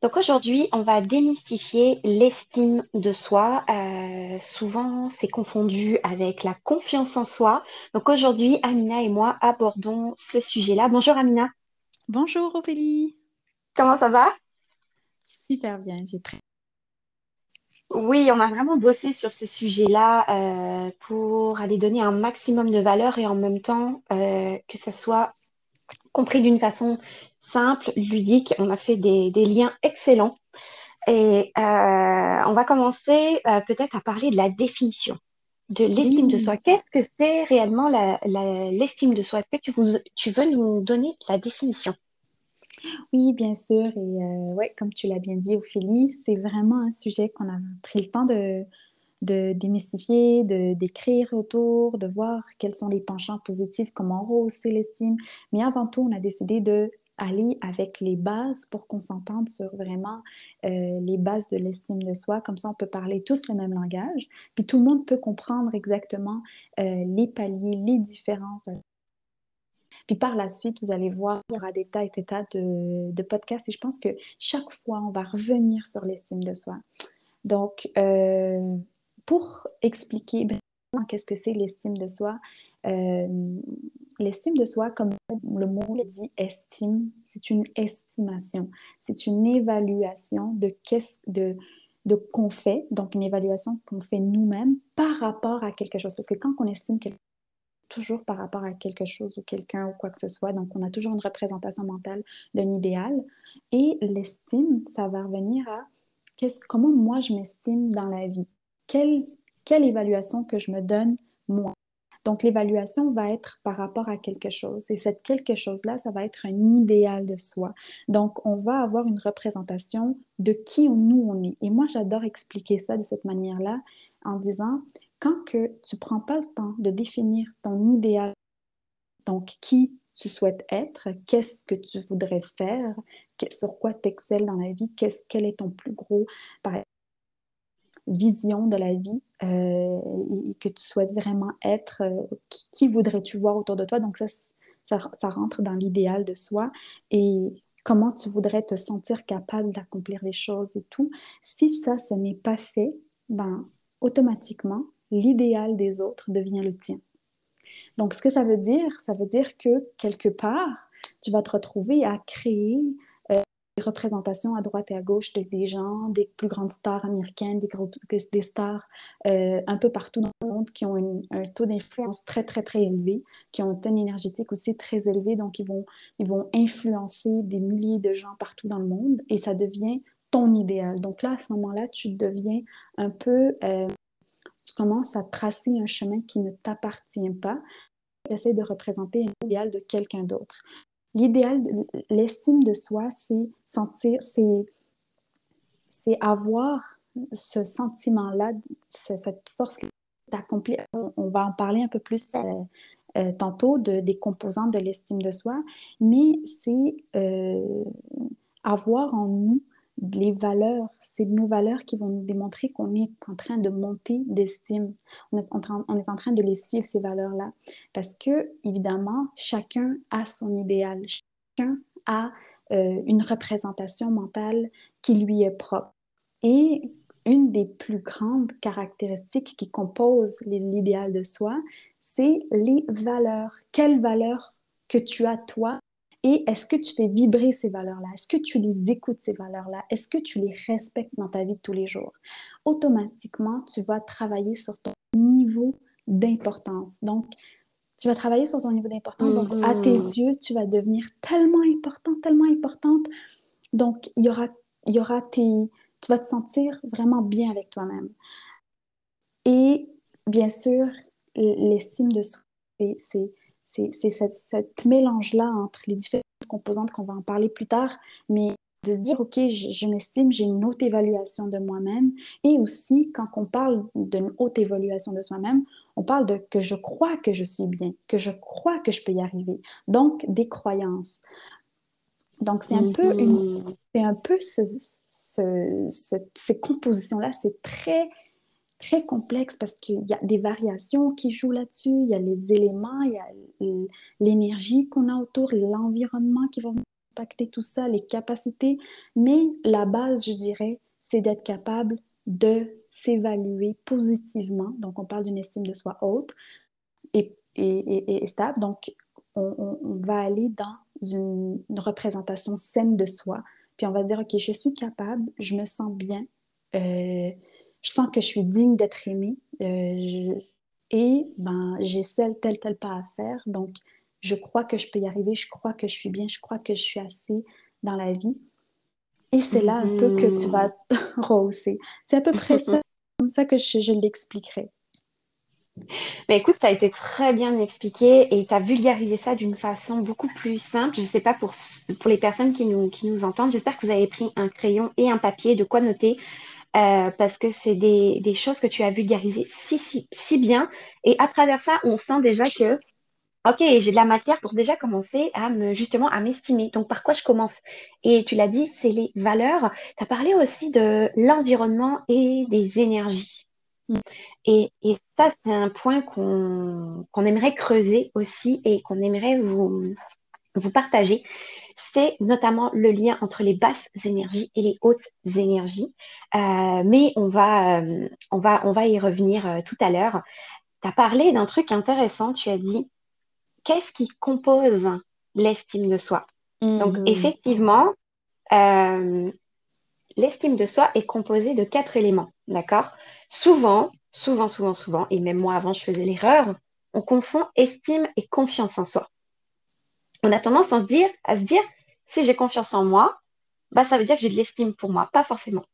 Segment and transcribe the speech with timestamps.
[0.00, 3.64] Donc aujourd'hui, on va démystifier l'estime de soi.
[3.68, 7.64] Euh, souvent, c'est confondu avec la confiance en soi.
[7.94, 10.88] Donc aujourd'hui, Amina et moi abordons ce sujet-là.
[10.88, 11.48] Bonjour Amina.
[12.08, 13.18] Bonjour Ophélie.
[13.74, 14.32] Comment ça va?
[15.24, 16.38] Super bien, j'ai très...
[17.90, 22.78] Oui, on a vraiment bossé sur ce sujet-là euh, pour aller donner un maximum de
[22.78, 25.34] valeur et en même temps euh, que ça soit
[26.12, 26.98] compris d'une façon
[27.48, 28.54] simple, ludique.
[28.58, 30.36] On a fait des, des liens excellents.
[31.06, 31.60] Et euh,
[32.46, 35.16] on va commencer euh, peut-être à parler de la définition
[35.70, 36.56] de l'estime de soi.
[36.56, 37.88] Qu'est-ce que c'est réellement
[38.72, 39.40] l'estime de soi?
[39.40, 41.94] Est-ce que tu, vous- tu veux nous donner la définition?
[43.12, 43.86] oui, bien sûr.
[43.86, 47.58] Et euh, ouais, comme tu l'as bien dit, Ophélie, c'est vraiment un sujet qu'on a
[47.82, 48.64] pris le temps de,
[49.22, 55.16] de démystifier, de d'écrire autour, de voir quels sont les penchants positifs, comment rehausser l'estime.
[55.52, 59.74] Mais avant tout, on a décidé de aller avec les bases pour qu'on s'entende sur
[59.76, 60.22] vraiment
[60.64, 62.40] euh, les bases de l'estime de soi.
[62.40, 65.74] Comme ça, on peut parler tous le même langage, puis tout le monde peut comprendre
[65.74, 66.42] exactement
[66.78, 68.60] euh, les paliers, les différents
[70.06, 72.44] Puis par la suite, vous allez voir, il y aura des tas et des tas
[72.52, 76.78] de, podcasts et je pense que chaque fois, on va revenir sur l'estime de soi.
[77.44, 78.76] Donc, euh,
[79.26, 82.38] pour expliquer brièvement qu'est-ce que c'est l'estime de soi,
[84.18, 90.74] l'estime de soi, comme le mot dit, estime, c'est une estimation, c'est une évaluation de
[90.84, 91.56] qu'est-ce de
[92.04, 96.14] de qu'on fait, donc une évaluation qu'on fait nous-mêmes par rapport à quelque chose.
[96.14, 97.18] Parce que quand on estime quelque
[97.88, 100.52] toujours par rapport à quelque chose ou quelqu'un ou quoi que ce soit.
[100.52, 102.22] Donc, on a toujours une représentation mentale
[102.54, 103.24] d'un idéal.
[103.72, 105.86] Et l'estime, ça va revenir à
[106.68, 108.46] comment moi je m'estime dans la vie.
[108.86, 109.26] Quelle
[109.68, 111.16] évaluation que je me donne
[111.48, 111.74] moi.
[112.28, 114.90] Donc, l'évaluation va être par rapport à quelque chose.
[114.90, 117.72] Et cette quelque chose-là, ça va être un idéal de soi.
[118.06, 121.56] Donc, on va avoir une représentation de qui nous on est.
[121.62, 123.80] Et moi, j'adore expliquer ça de cette manière-là
[124.26, 124.82] en disant,
[125.20, 128.34] quand que tu prends pas le temps de définir ton idéal,
[129.24, 132.94] donc qui tu souhaites être, qu'est-ce que tu voudrais faire,
[133.50, 136.26] sur quoi tu excelles dans la vie, qu'est-ce, quel est ton plus gros
[136.62, 136.74] par
[138.08, 140.00] vision de la vie euh,
[140.50, 142.36] et que tu souhaites vraiment être, euh,
[142.72, 144.00] qui, voudrais-tu voir autour de toi?
[144.00, 144.26] Donc ça,
[144.86, 146.70] ça, ça rentre dans l'idéal de soi
[147.10, 147.52] et
[147.84, 151.10] comment tu voudrais te sentir capable d'accomplir les choses et tout?
[151.42, 152.94] Si ça, ce n'est pas fait,
[153.28, 153.66] ben,
[154.00, 156.98] automatiquement, l'idéal des autres devient le tien.
[157.96, 161.50] Donc, ce que ça veut dire, ça veut dire que quelque part, tu vas te
[161.50, 162.78] retrouver à créer
[163.80, 167.68] représentations à droite et à gauche de, des gens, des plus grandes stars américaines, des,
[167.68, 168.88] gros- des stars
[169.26, 172.82] euh, un peu partout dans le monde qui ont un taux d'influence très, très, très
[172.82, 173.22] élevé,
[173.52, 175.84] qui ont un ton énergétique aussi très élevé, donc ils vont,
[176.18, 180.52] ils vont influencer des milliers de gens partout dans le monde et ça devient ton
[180.52, 181.00] idéal.
[181.00, 182.60] Donc là, à ce moment-là, tu deviens
[182.98, 183.88] un peu, euh,
[184.64, 187.58] tu commences à tracer un chemin qui ne t'appartient pas
[188.30, 190.62] essaie de représenter un idéal de quelqu'un d'autre.
[191.14, 191.62] L'idéal,
[192.10, 194.66] l'estime de soi, c'est sentir, c'est,
[196.20, 196.98] avoir
[197.32, 198.52] ce sentiment-là,
[198.90, 199.80] ce- cette force
[200.30, 200.84] d'accomplir.
[200.92, 202.40] On, on va en parler un peu plus euh,
[203.16, 205.62] euh, tantôt de, des composantes de l'estime de soi,
[206.00, 207.84] mais c'est euh,
[208.62, 209.60] avoir en nous
[210.00, 214.22] les valeurs, c'est nos valeurs qui vont nous démontrer qu'on est en train de monter
[214.26, 214.92] d'estime.
[215.32, 217.52] On est en train, on est en train de les suivre, ces valeurs-là.
[217.92, 221.02] Parce que, évidemment, chacun a son idéal.
[221.06, 222.30] Chacun a
[222.72, 224.70] euh, une représentation mentale
[225.02, 225.92] qui lui est propre.
[226.42, 226.92] Et
[227.26, 231.60] une des plus grandes caractéristiques qui composent l'idéal de soi,
[232.00, 233.54] c'est les valeurs.
[233.72, 234.54] Quelles valeurs
[234.88, 235.78] que tu as toi
[236.30, 238.08] et est-ce que tu fais vibrer ces valeurs-là?
[238.12, 239.82] Est-ce que tu les écoutes, ces valeurs-là?
[239.88, 242.12] Est-ce que tu les respectes dans ta vie de tous les jours?
[242.66, 245.74] Automatiquement, tu vas travailler sur ton niveau
[246.06, 247.02] d'importance.
[247.02, 247.32] Donc,
[247.98, 249.32] tu vas travailler sur ton niveau d'importance.
[249.32, 250.12] Donc, à tes Mhm.
[250.16, 253.06] yeux, tu vas devenir tellement important, tellement importante.
[253.72, 254.48] Donc, il y aura,
[254.86, 255.70] y aura tes...
[256.02, 258.10] Tu vas te sentir vraiment bien avec toi-même.
[259.46, 259.88] Et
[260.26, 260.86] bien sûr,
[261.34, 262.42] l'estime de soi,
[262.98, 263.32] c'est
[263.92, 267.96] c'est- cette, cette mélange-là entre les différentes composantes qu'on va en parler plus tard,
[268.28, 268.54] mais
[268.84, 272.12] de se dire, OK, je, je m'estime, j'ai une haute évaluation de moi-même.
[272.44, 275.64] Et aussi, quand on parle d'une haute évaluation de soi-même,
[275.96, 279.02] on parle de que je crois que je suis bien, que je crois que je
[279.04, 279.60] peux y arriver.
[279.88, 281.22] Donc, des croyances.
[282.40, 283.74] Donc, c'est un Mhm.
[283.94, 284.62] c'est un peu ce,
[285.08, 288.08] ce- cette- ces compositions-là, c'est très,
[288.78, 292.52] très complexe parce qu'il y a des variations qui jouent là-dessus, il y a les
[292.52, 293.26] éléments, il y a
[294.20, 296.70] l'énergie qu'on a autour, l'environnement qui va
[297.12, 298.78] impacter tout ça, les capacités.
[299.16, 304.72] Mais la base, je dirais, c'est d'être capable de s'évaluer positivement.
[304.78, 306.34] Donc, on parle d'une estime de soi haute
[307.14, 308.60] et, et, et, stable.
[308.60, 308.94] Donc,
[309.34, 313.42] on, va aller dans une, représentation saine de soi.
[313.76, 316.24] Puis on va dire, OK, je suis capable, je me sens bien,
[316.74, 317.30] euh,
[317.88, 320.34] je sens que je suis digne d'être aimée euh,
[320.90, 323.40] et ben, j'ai tel, tel, tel pas à faire.
[323.46, 323.70] Donc,
[324.20, 326.58] je crois que je peux y arriver, je crois que je suis bien, je crois
[326.58, 327.44] que je suis assez
[327.82, 328.36] dans la vie.
[329.32, 330.96] Et c'est là un peu que tu vas mm-hmm.
[331.16, 331.78] rehausser.
[332.04, 332.82] C'est à peu près ça,
[333.18, 334.68] comme ça que je, je l'expliquerai.
[336.28, 339.98] Mais écoute, ça a été très bien expliqué et tu as vulgarisé ça d'une façon
[339.98, 340.96] beaucoup plus simple.
[340.96, 341.54] Je ne sais pas pour,
[342.00, 344.90] pour les personnes qui nous, qui nous entendent, j'espère que vous avez pris un crayon
[344.98, 346.18] et un papier de quoi noter
[346.76, 350.70] euh, parce que c'est des, des, choses que tu as vulgarisées si, si, si bien.
[351.04, 352.78] Et à travers ça, on sent déjà que
[353.48, 356.70] Ok, j'ai de la matière pour déjà commencer à me justement à m'estimer.
[356.70, 357.54] Donc par quoi je commence?
[358.02, 359.70] Et tu l'as dit, c'est les valeurs.
[359.96, 363.46] Tu as parlé aussi de l'environnement et des énergies.
[363.88, 363.96] Mm.
[364.44, 369.94] Et, et ça, c'est un point qu'on qu'on aimerait creuser aussi et qu'on aimerait vous,
[370.54, 371.22] vous partager.
[371.92, 375.94] C'est notamment le lien entre les basses énergies et les hautes énergies.
[376.34, 380.22] Euh, mais on va, euh, on, va, on va y revenir euh, tout à l'heure.
[380.82, 382.32] Tu as parlé d'un truc intéressant.
[382.32, 382.90] Tu as dit
[383.64, 384.88] qu'est-ce qui compose
[385.34, 386.26] l'estime de soi?
[386.60, 387.06] Donc, mhm.
[387.06, 387.86] effectivement,
[390.16, 392.90] l'estime de soi est composée de quatre éléments, d'accord?
[393.28, 396.56] Souvent, souvent, souvent, souvent, et même moi avant, je faisais l'erreur,
[396.94, 399.08] on confond estime et confiance en soi.
[400.22, 401.62] On a tendance à se dire, à se dire
[402.06, 403.18] si j'ai confiance en moi,
[403.70, 405.08] bah, ça veut dire que j'ai de l'estime pour moi.
[405.12, 405.64] Pas forcément.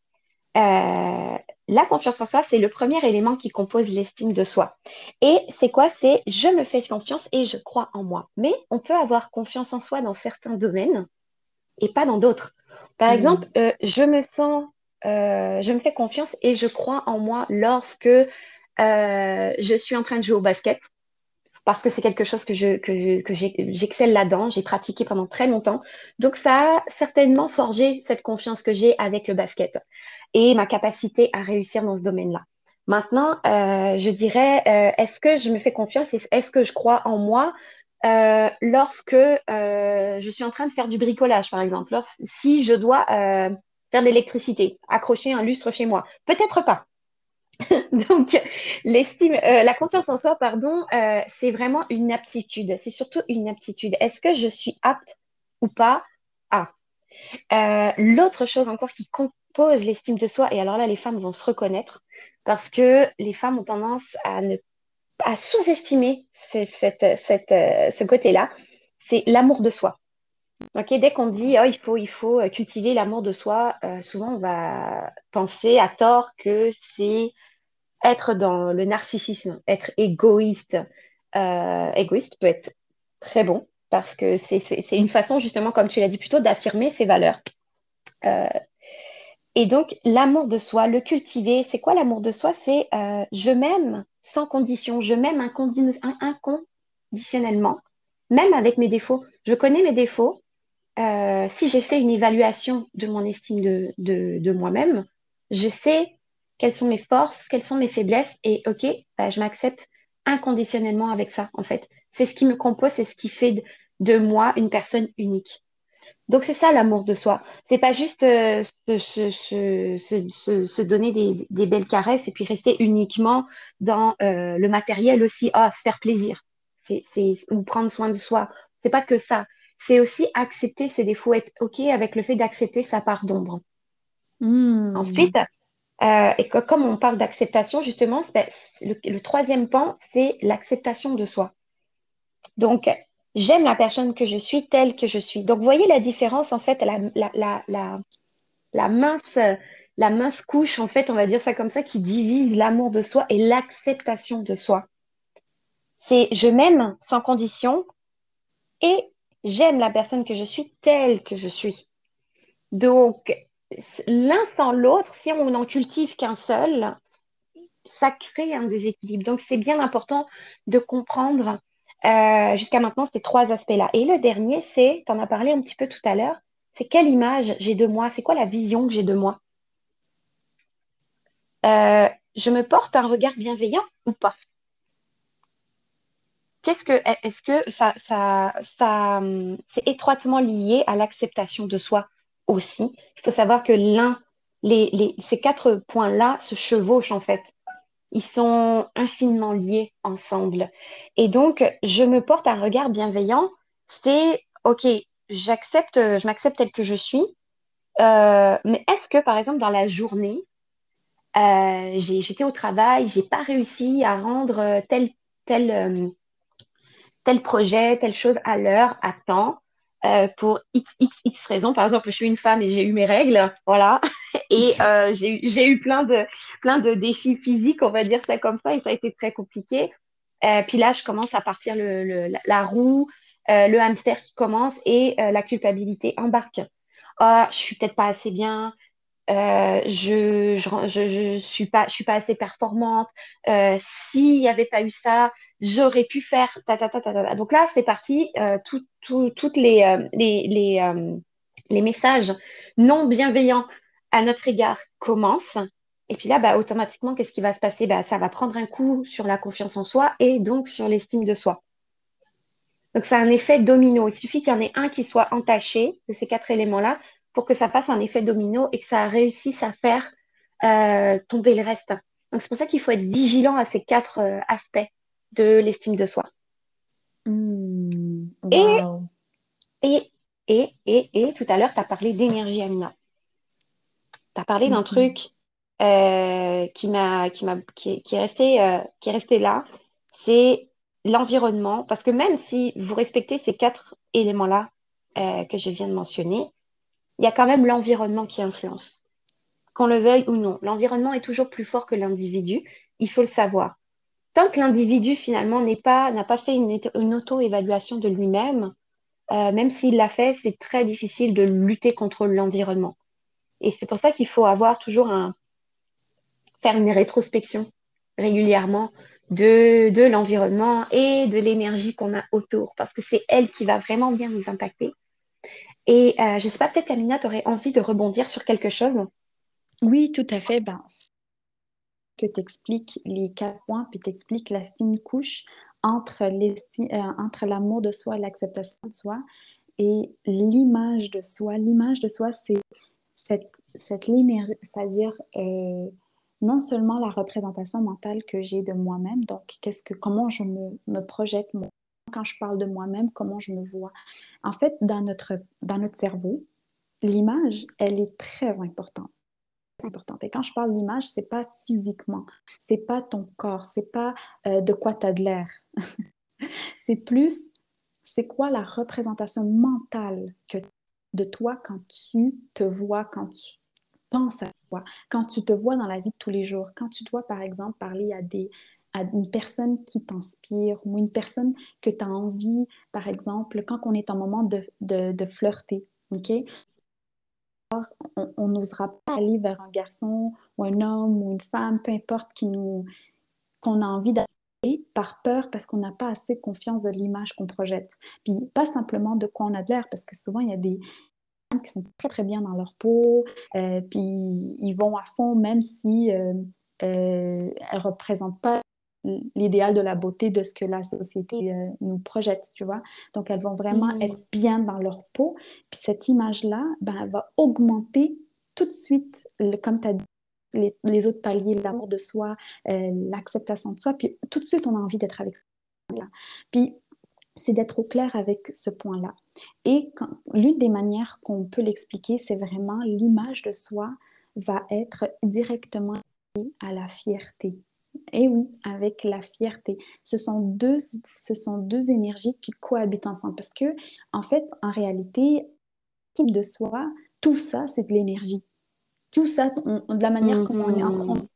[0.57, 4.77] Euh, la confiance en soi, c'est le premier élément qui compose l'estime de soi.
[5.21, 5.89] Et c'est quoi?
[5.89, 8.29] C'est je me fais confiance et je crois en moi.
[8.37, 11.07] Mais on peut avoir confiance en soi dans certains domaines
[11.79, 12.55] et pas dans d'autres.
[12.99, 13.15] Par mmh.
[13.15, 14.67] exemple, euh, je me sens,
[15.07, 18.09] euh, je me fais confiance et je crois en moi lorsque
[18.79, 20.81] je suis en train de jouer au basket
[21.65, 25.47] parce que c'est quelque chose que je que, que j'excelle là-dedans, j'ai pratiqué pendant très
[25.47, 25.81] longtemps.
[26.19, 29.79] Donc ça a certainement forgé cette confiance que j'ai avec le basket
[30.35, 32.45] et ma capacité à réussir dans ce domaine-là.
[32.87, 37.03] Maintenant, euh, je dirais, euh, est-ce que je me fais confiance Est-ce que je crois
[37.07, 37.55] en moi
[38.05, 43.07] euh, lorsque je suis en train de faire du bricolage, par exemple Si je dois
[43.07, 46.05] faire de l'électricité, accrocher un lustre chez moi?
[46.27, 46.85] Peut-être pas.
[48.09, 48.41] Donc,
[48.85, 52.77] l'estime, euh, la confiance en soi, pardon, euh, c'est vraiment une aptitude.
[52.81, 53.97] C'est surtout une aptitude.
[54.01, 55.17] Est-ce que je suis apte
[55.61, 56.03] ou pas
[56.51, 56.71] à?
[57.53, 61.33] Euh, L'autre chose encore qui compose l'estime de soi, et alors là, les femmes vont
[61.33, 62.03] se reconnaître
[62.45, 68.51] parce que les femmes ont tendance à sous-estimer ce côté-là,
[69.07, 69.99] c'est l'amour de soi.
[70.75, 75.13] Dès qu'on dit oh, il, faut, il faut cultiver l'amour de soi, souvent on va
[75.33, 77.33] penser à tort que c'est
[78.05, 80.77] être dans le narcissisme, être égoïste.
[81.35, 82.73] Euh, égoïste peut être
[83.19, 84.59] très bon parce que c'est
[84.93, 87.41] une façon, justement, comme tu l'as dit plutôt, d'affirmer ses valeurs.
[88.25, 88.49] Euh,
[89.55, 92.53] et donc, l'amour de soi, le cultiver, c'est quoi l'amour de soi?
[92.53, 95.41] C'est euh, je m'aime sans condition, je m'aime
[96.21, 97.79] inconditionnellement,
[98.31, 99.25] même avec mes défauts.
[99.47, 100.43] Je connais mes défauts.
[100.97, 103.61] Si j'ai fait une évaluation de mon estime
[103.99, 105.05] de, moi-même,
[105.51, 106.19] je sais
[106.59, 108.87] quelles sont mes forces, quelles sont mes faiblesses, et ok,
[109.19, 109.89] bah, je m'accepte
[110.25, 111.89] inconditionnellement avec ça, en fait.
[112.13, 113.65] C'est ce qui me compose, c'est ce qui fait
[114.01, 115.63] de, moi une personne unique.
[116.29, 117.43] Donc c'est ça l'amour de soi.
[117.69, 123.45] C'est pas juste euh, se, donner des, belles caresses et puis rester uniquement
[123.81, 126.43] dans euh, le matériel aussi, ah, se faire plaisir,
[127.51, 128.49] ou prendre soin de soi.
[128.83, 129.47] C'est pas que ça.
[129.79, 133.61] C'est aussi accepter ses défauts, être ok avec le fait d'accepter sa part d'ombre.
[134.41, 134.97] Hmm.
[134.97, 135.37] Ensuite,
[136.03, 138.25] euh, et comme on parle d'acceptation, justement,
[138.81, 141.53] le, troisième pan, c'est l'acceptation de soi.
[142.57, 142.91] Donc,
[143.35, 145.45] j'aime la personne que je suis telle que je suis.
[145.45, 149.39] Donc, vous voyez la différence, en fait, la, la, mince,
[149.97, 153.03] la mince couche, en fait, on va dire ça comme ça, qui divise l'amour de
[153.03, 154.87] soi et l'acceptation de soi.
[155.99, 157.87] C'est je m'aime sans condition
[158.83, 159.11] et
[159.45, 161.87] j'aime la personne que je suis telle que je suis.
[162.73, 163.33] Donc,
[164.07, 166.97] l'un sans l'autre, si on n'en cultive qu'un seul,
[168.01, 169.25] ça crée un déséquilibre.
[169.25, 170.27] Donc, c'est bien important
[170.67, 171.59] de comprendre
[172.05, 173.91] euh, jusqu'à maintenant ces trois aspects-là.
[173.93, 176.37] Et le dernier, c'est, tu en as parlé un petit peu tout à l'heure,
[176.75, 179.41] c'est quelle image j'ai de moi, c'est quoi la vision que j'ai de moi?
[181.65, 184.35] Euh, je me porte un regard bienveillant ou pas?
[186.65, 192.09] Qu'est-ce que, est-ce que ça, ça, ça, hum, c'est étroitement lié à l'acceptation de soi
[192.47, 192.83] aussi?
[192.83, 194.19] Il faut savoir que l'un,
[194.63, 197.43] les, les, ces quatre points-là se chevauchent en fait.
[198.11, 200.71] Ils sont infiniment liés ensemble.
[201.17, 203.51] Et donc, je me porte un regard bienveillant.
[204.03, 204.87] C'est, OK,
[205.29, 207.25] j'accepte, je m'accepte tel que je suis.
[208.01, 210.45] Euh, mais est-ce que, par exemple, dans la journée,
[211.37, 215.11] euh, j'étais au travail, j'ai pas réussi à rendre tel,
[215.45, 216.09] tel, euh,
[217.25, 219.59] tel projet, telle chose à l'heure, à temps,
[220.05, 221.73] euh, pour x, x, x raisons.
[221.73, 224.03] Par exemple, je suis une femme et j'ai eu mes règles, voilà.
[224.51, 226.27] Et euh, j'ai eu plein de,
[226.61, 229.33] plein de défis physiques, on va dire ça comme ça, et ça a été très
[229.33, 229.91] compliqué.
[230.45, 233.09] Euh, puis là, je commence à partir le, la roue,
[233.49, 236.61] le hamster qui commence et la culpabilité embarque.
[237.21, 238.75] Oh, je suis peut-être pas assez bien,
[239.29, 243.09] je, je, je, suis pas, suis pas assez performante.
[243.79, 245.33] S'il n'y avait pas eu ça,
[245.65, 247.35] j'aurais pu faire ta, ta, ta, ta, ta.
[247.35, 248.31] Donc là, c'est parti.
[248.37, 251.17] Euh, tout, tout, toutes les, euh, euh,
[251.71, 252.33] les, messages
[252.77, 253.67] non bienveillants
[254.13, 255.59] à notre égard commencent.
[256.11, 257.87] Et puis là, bah, automatiquement, qu'est-ce qui va se passer?
[257.87, 261.25] Bah, Ça va prendre un coup sur la confiance en soi et donc sur l'estime
[261.25, 261.63] de soi.
[262.95, 264.09] Donc, c'est un effet domino.
[264.09, 267.01] Il suffit qu'il y en ait un qui soit entaché de ces quatre éléments-là
[267.33, 270.13] pour que ça fasse un effet domino et que ça réussisse à faire
[270.63, 271.93] euh, tomber le reste.
[272.31, 274.87] Donc c'est pour ça qu'il faut être vigilant à ces quatre aspects
[275.35, 276.25] de l'estime de soi.
[277.27, 279.03] Mmh, wow.
[279.83, 280.11] et,
[280.49, 282.95] et, et, et, tout à l'heure, tu as parlé d'énergie, Amina.
[284.35, 284.85] Tu as parlé d'un mmh.
[284.85, 285.31] truc
[285.83, 289.65] euh, qui, m'a, qui, m'a, qui, qui, est resté, euh, qui est resté là,
[290.25, 290.69] c'est
[291.05, 291.85] l'environnement.
[291.85, 294.71] Parce que même si vous respectez ces quatre éléments-là
[295.19, 296.51] euh, que je viens de mentionner,
[297.19, 299.01] il y a quand même l'environnement qui influence.
[299.73, 302.63] Qu'on le veuille ou non, l'environnement est toujours plus fort que l'individu,
[303.01, 303.77] il faut le savoir.
[304.35, 308.75] Tant que l'individu finalement n'est pas, n'a pas fait une, auto-évaluation de lui-même,
[309.31, 312.97] euh, même s'il l'a fait, c'est très difficile de lutter contre l'environnement.
[313.61, 315.35] Et c'est pour ça qu'il faut avoir toujours un,
[316.63, 317.71] faire une rétrospection
[318.19, 318.91] régulièrement
[319.31, 323.79] de, de l'environnement et de l'énergie qu'on a autour, parce que c'est elle qui va
[323.79, 324.93] vraiment bien nous impacter.
[325.87, 328.71] Et euh, je ne sais pas, peut-être Amina, tu aurais envie de rebondir sur quelque
[328.71, 328.99] chose?
[329.83, 330.61] Oui, tout à fait.
[330.61, 330.83] Ben,
[332.17, 335.45] que tu expliques les quatre points, puis tu expliques la fine couche
[335.83, 339.19] entre, euh, l'amour de soi l'acceptation de soi
[339.79, 341.59] et l'image de soi.
[341.59, 342.61] L'image de soi, c'est
[343.13, 345.89] cette, cette l'énergie, c'est-à-dire euh,
[346.41, 350.79] non seulement la représentation mentale que j'ai de moi-même, donc qu'est-ce que, comment je me,
[350.87, 351.69] me projette moi
[352.13, 353.93] quand je parle de moi-même, comment je me vois.
[354.43, 356.45] En fait, dans notre, dans notre cerveau,
[357.03, 359.11] l'image, elle est très importante.
[359.83, 360.23] Importante.
[360.23, 362.27] Et quand je parle d'image, c'est pas physiquement,
[362.61, 364.15] c'est pas ton corps, c'est pas
[364.47, 365.49] euh, de quoi tu as de l'air.
[366.77, 367.53] c'est plus,
[368.05, 370.59] c'est quoi la représentation mentale que
[371.13, 373.59] de toi quand tu te vois, quand tu
[374.11, 376.89] penses à toi, quand tu te vois dans la vie de tous les jours, quand
[376.89, 378.51] tu dois, par exemple, parler à des,
[378.93, 381.53] à une personne qui t'inspire ou une personne
[381.83, 385.85] que tu as envie, par exemple, quand on est en moment de, de, de flirter,
[386.13, 386.33] OK?
[388.37, 390.27] On n'osera pas aller vers un garçon
[390.59, 392.85] ou un homme ou une femme, peu importe, qui nous
[393.61, 397.47] qu'on a envie d'aller par peur parce qu'on n'a pas assez confiance de l'image qu'on
[397.47, 397.91] projette.
[398.25, 400.59] Puis pas simplement de quoi on a de l'air, parce que souvent il y a
[400.59, 400.79] des
[401.51, 403.25] femmes qui sont très très bien dans leur peau,
[403.57, 406.35] euh, puis ils vont à fond même si euh,
[406.83, 408.61] euh, elles représentent pas
[409.35, 412.83] l'idéal de la beauté de ce que la société euh, nous projette, tu vois.
[413.15, 414.03] Donc, elles vont vraiment mmh.
[414.03, 415.37] être bien dans leur peau.
[415.71, 418.19] Puis cette image-là, ben, elle va augmenter
[418.55, 420.05] tout de suite, le, comme tu as dit,
[420.53, 422.37] les, les, autres paliers, l'amour de soi,
[422.69, 423.95] euh, l'acceptation de soi.
[423.95, 425.43] Puis tout de suite, on a envie d'être avec ça.
[426.51, 426.75] Puis
[427.37, 429.15] c'est d'être au clair avec ce point-là.
[429.65, 429.93] Et
[430.33, 433.93] l'une des manières qu'on peut l'expliquer, c'est vraiment l'image de soi
[434.37, 435.95] va être directement
[436.61, 437.57] à la fierté.
[438.13, 439.79] Et oui, avec la fierté.
[440.03, 443.75] Ce sont deux, ce sont deux énergies qui cohabitent ensemble parce que,
[444.13, 445.47] en fait, en réalité,
[446.15, 448.43] type de soi, tout ça, c'est de l'énergie.
[449.11, 451.29] Tout ça, de la manière mm on est en train de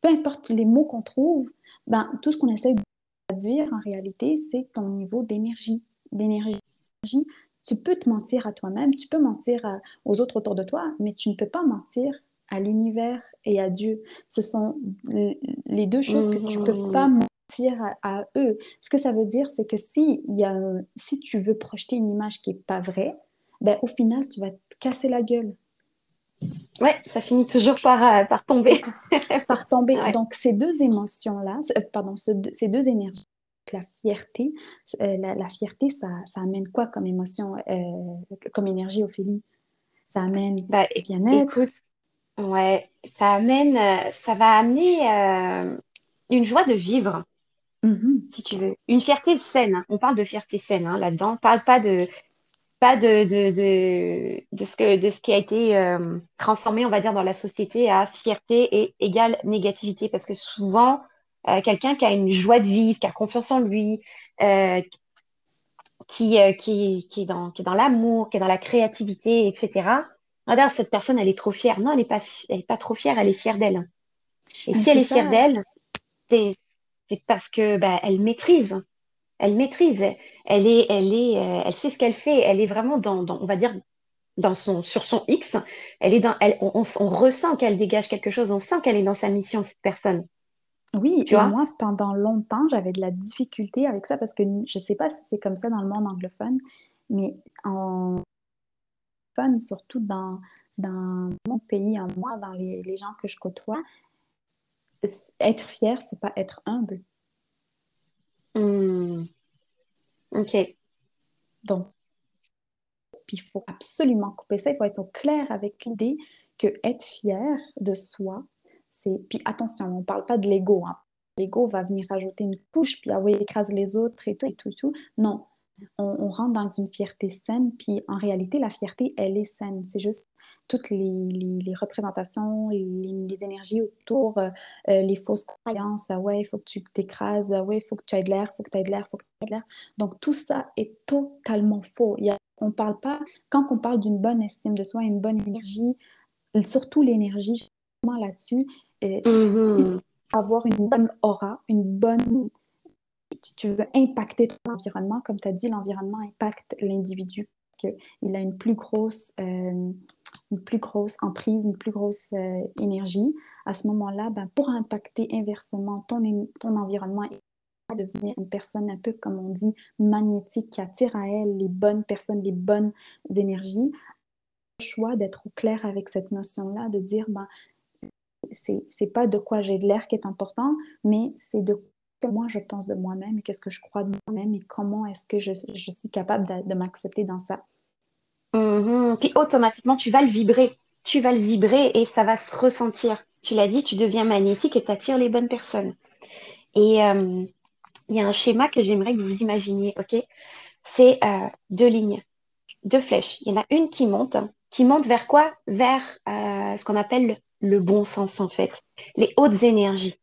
[0.00, 1.50] peu importe les mots qu'on trouve,
[1.86, 2.82] ben, tout ce qu'on essaie de
[3.28, 5.82] traduire en réalité, c'est ton niveau d'énergie.
[6.12, 6.60] D'énergie.
[7.62, 11.12] Tu peux te mentir à toi-même, tu peux mentir aux autres autour de toi, mais
[11.12, 12.14] tu ne peux pas mentir
[12.50, 14.02] à l'univers et à Dieu.
[14.28, 14.76] Ce sont
[15.66, 16.92] les deux choses que tu ne peux mmh.
[16.92, 18.58] pas mentir à, eux.
[18.80, 20.56] Ce que ça veut dire, c'est que si, y a,
[20.96, 23.16] si tu veux projeter une image qui n'est pas vraie,
[23.60, 25.54] ben, au final, tu vas te casser la gueule.
[26.80, 28.80] Ouais, ça finit toujours par, euh, par tomber.
[29.48, 30.00] par tomber.
[30.00, 30.12] Ouais.
[30.12, 33.26] Donc, ces deux émotions-là, euh, pardon, ce, ces deux énergies
[33.72, 34.52] la fierté,
[35.00, 37.54] euh, la, fierté, ça, ça, amène quoi comme émotion,
[38.52, 39.44] comme énergie, Ophélie?
[40.12, 41.68] Ça amène bah, bien-être?
[42.40, 43.78] Ouais, ça amène,
[44.24, 45.00] ça va amener
[46.30, 47.24] une joie de vivre,
[47.82, 48.34] mm-hmm.
[48.34, 48.76] si tu veux.
[48.88, 49.84] Une fierté saine.
[49.88, 51.32] On parle de fierté saine hein, là-dedans.
[51.32, 52.06] On parle pas de,
[52.80, 56.90] pas de, de, de, de, ce, que, de ce qui a été euh, transformé, on
[56.90, 60.08] va dire, dans la société à fierté et égale négativité.
[60.08, 61.02] Parce que souvent,
[61.48, 64.00] euh, quelqu'un qui a une joie de vivre, qui a confiance en lui,
[64.40, 64.80] euh,
[66.08, 69.90] qui, qui, qui, est dans, qui est dans l'amour, qui est dans la créativité, etc.
[70.46, 71.80] Regarde, cette personne, elle est trop fière.
[71.80, 73.88] Non, elle n'est pas, elle est pas trop fière, elle est fière d'elle.
[74.66, 75.62] Et si elle est fière d'elle,
[76.28, 76.56] c'est
[77.26, 78.80] parce que bah, elle maîtrise
[79.40, 80.02] elle maîtrise,
[80.44, 83.46] elle est, elle est, euh, elle sait ce qu'elle fait, elle est vraiment dans, on
[83.46, 83.74] va dire,
[84.36, 85.56] dans son, sur son X,
[85.98, 89.14] elle est dans, elle, on, ressent qu'elle dégage quelque chose, on sent qu'elle est dans
[89.14, 90.26] sa mission, cette personne.
[90.94, 91.46] Oui, tu et vois?
[91.46, 95.08] moi, pendant longtemps, j'avais de la difficulté avec ça parce que je ne sais pas
[95.08, 96.58] si c'est comme ça dans le monde anglophone,
[97.08, 98.20] mais en
[99.34, 100.40] fun, surtout dans,
[100.78, 103.82] dans mon pays, en moi, dans les, les gens que je côtoie,
[105.40, 107.00] être fier, c'est pas être humble.
[108.54, 109.24] Hmm.
[110.32, 110.56] Ok.
[111.64, 111.88] Donc,
[113.26, 114.70] puis il faut absolument couper ça.
[114.70, 116.16] Il faut être au clair avec l'idée
[116.58, 118.44] que être fier de soi,
[118.88, 119.20] c'est.
[119.28, 120.84] Puis attention, on ne parle pas de l'ego.
[120.86, 120.96] Hein.
[121.36, 124.54] L'ego va venir rajouter une couche, puis ah oui, écrase les autres et tout et
[124.54, 124.92] tout et tout.
[125.16, 125.46] Non,
[125.98, 129.82] on, rentre dans une fierté saine, puis en réalité, la fierté, elle est saine.
[129.84, 130.28] C'est juste
[130.68, 134.50] toutes les, représentations, les, énergies autour, euh,
[134.88, 137.96] euh, les fausses croyances, ah ouais, il faut que tu t'écrases, ah ouais, il faut
[137.96, 139.24] que tu aies de l'air, il faut que tu aies de l'air, il faut que
[139.24, 139.64] tu aies de l'air.
[139.98, 142.14] Donc tout ça est totalement faux.
[142.18, 143.18] Il y on parle pas,
[143.48, 145.96] quand on parle d'une bonne estime de soi, une bonne énergie,
[146.62, 147.70] surtout l'énergie,
[148.06, 148.66] là-dessus,
[149.04, 150.00] euh, mm-hmm.
[150.32, 152.50] avoir une bonne aura, une bonne
[153.56, 157.96] tu veux impacter ton environnement, comme tu as dit, l'environnement impacte l'individu, qu'il
[158.36, 159.92] a une plus grosse, euh,
[160.50, 163.34] une plus grosse emprise, une plus grosse euh, énergie.
[163.66, 167.40] À ce moment-là, ben, pour impacter inversement ton, ton environnement et
[167.94, 172.04] devenir une personne un peu, comme on dit, magnétique, qui attire à elle les bonnes
[172.04, 172.92] personnes, les bonnes
[173.34, 173.90] énergies,
[174.78, 177.48] le choix d'être au clair avec cette notion-là, de dire, ben,
[178.52, 181.82] c'est pas de quoi j'ai de l'air qui est important, mais c'est de
[182.26, 185.26] moi je pense de moi-même et qu'est-ce que je crois de moi-même et comment est-ce
[185.26, 187.64] que je, suis capable de, m'accepter dans ça.
[188.54, 189.18] Mm-hmm.
[189.18, 190.78] Puis automatiquement, tu vas le vibrer.
[191.04, 193.24] Tu vas le vibrer et ça va se ressentir.
[193.42, 195.94] Tu l'as dit, tu deviens magnétique et tu attires les bonnes personnes.
[196.74, 197.44] Et euh,
[198.08, 200.22] il y a un schéma que j'aimerais que vous imaginiez, ok?
[200.84, 202.22] C'est euh, deux lignes,
[202.84, 203.38] deux flèches.
[203.40, 204.36] Il y en a une qui monte.
[204.70, 205.52] Qui monte vers quoi?
[205.66, 208.72] Vers euh, ce qu'on appelle le bon sens, en fait.
[209.16, 210.18] Les hautes énergies.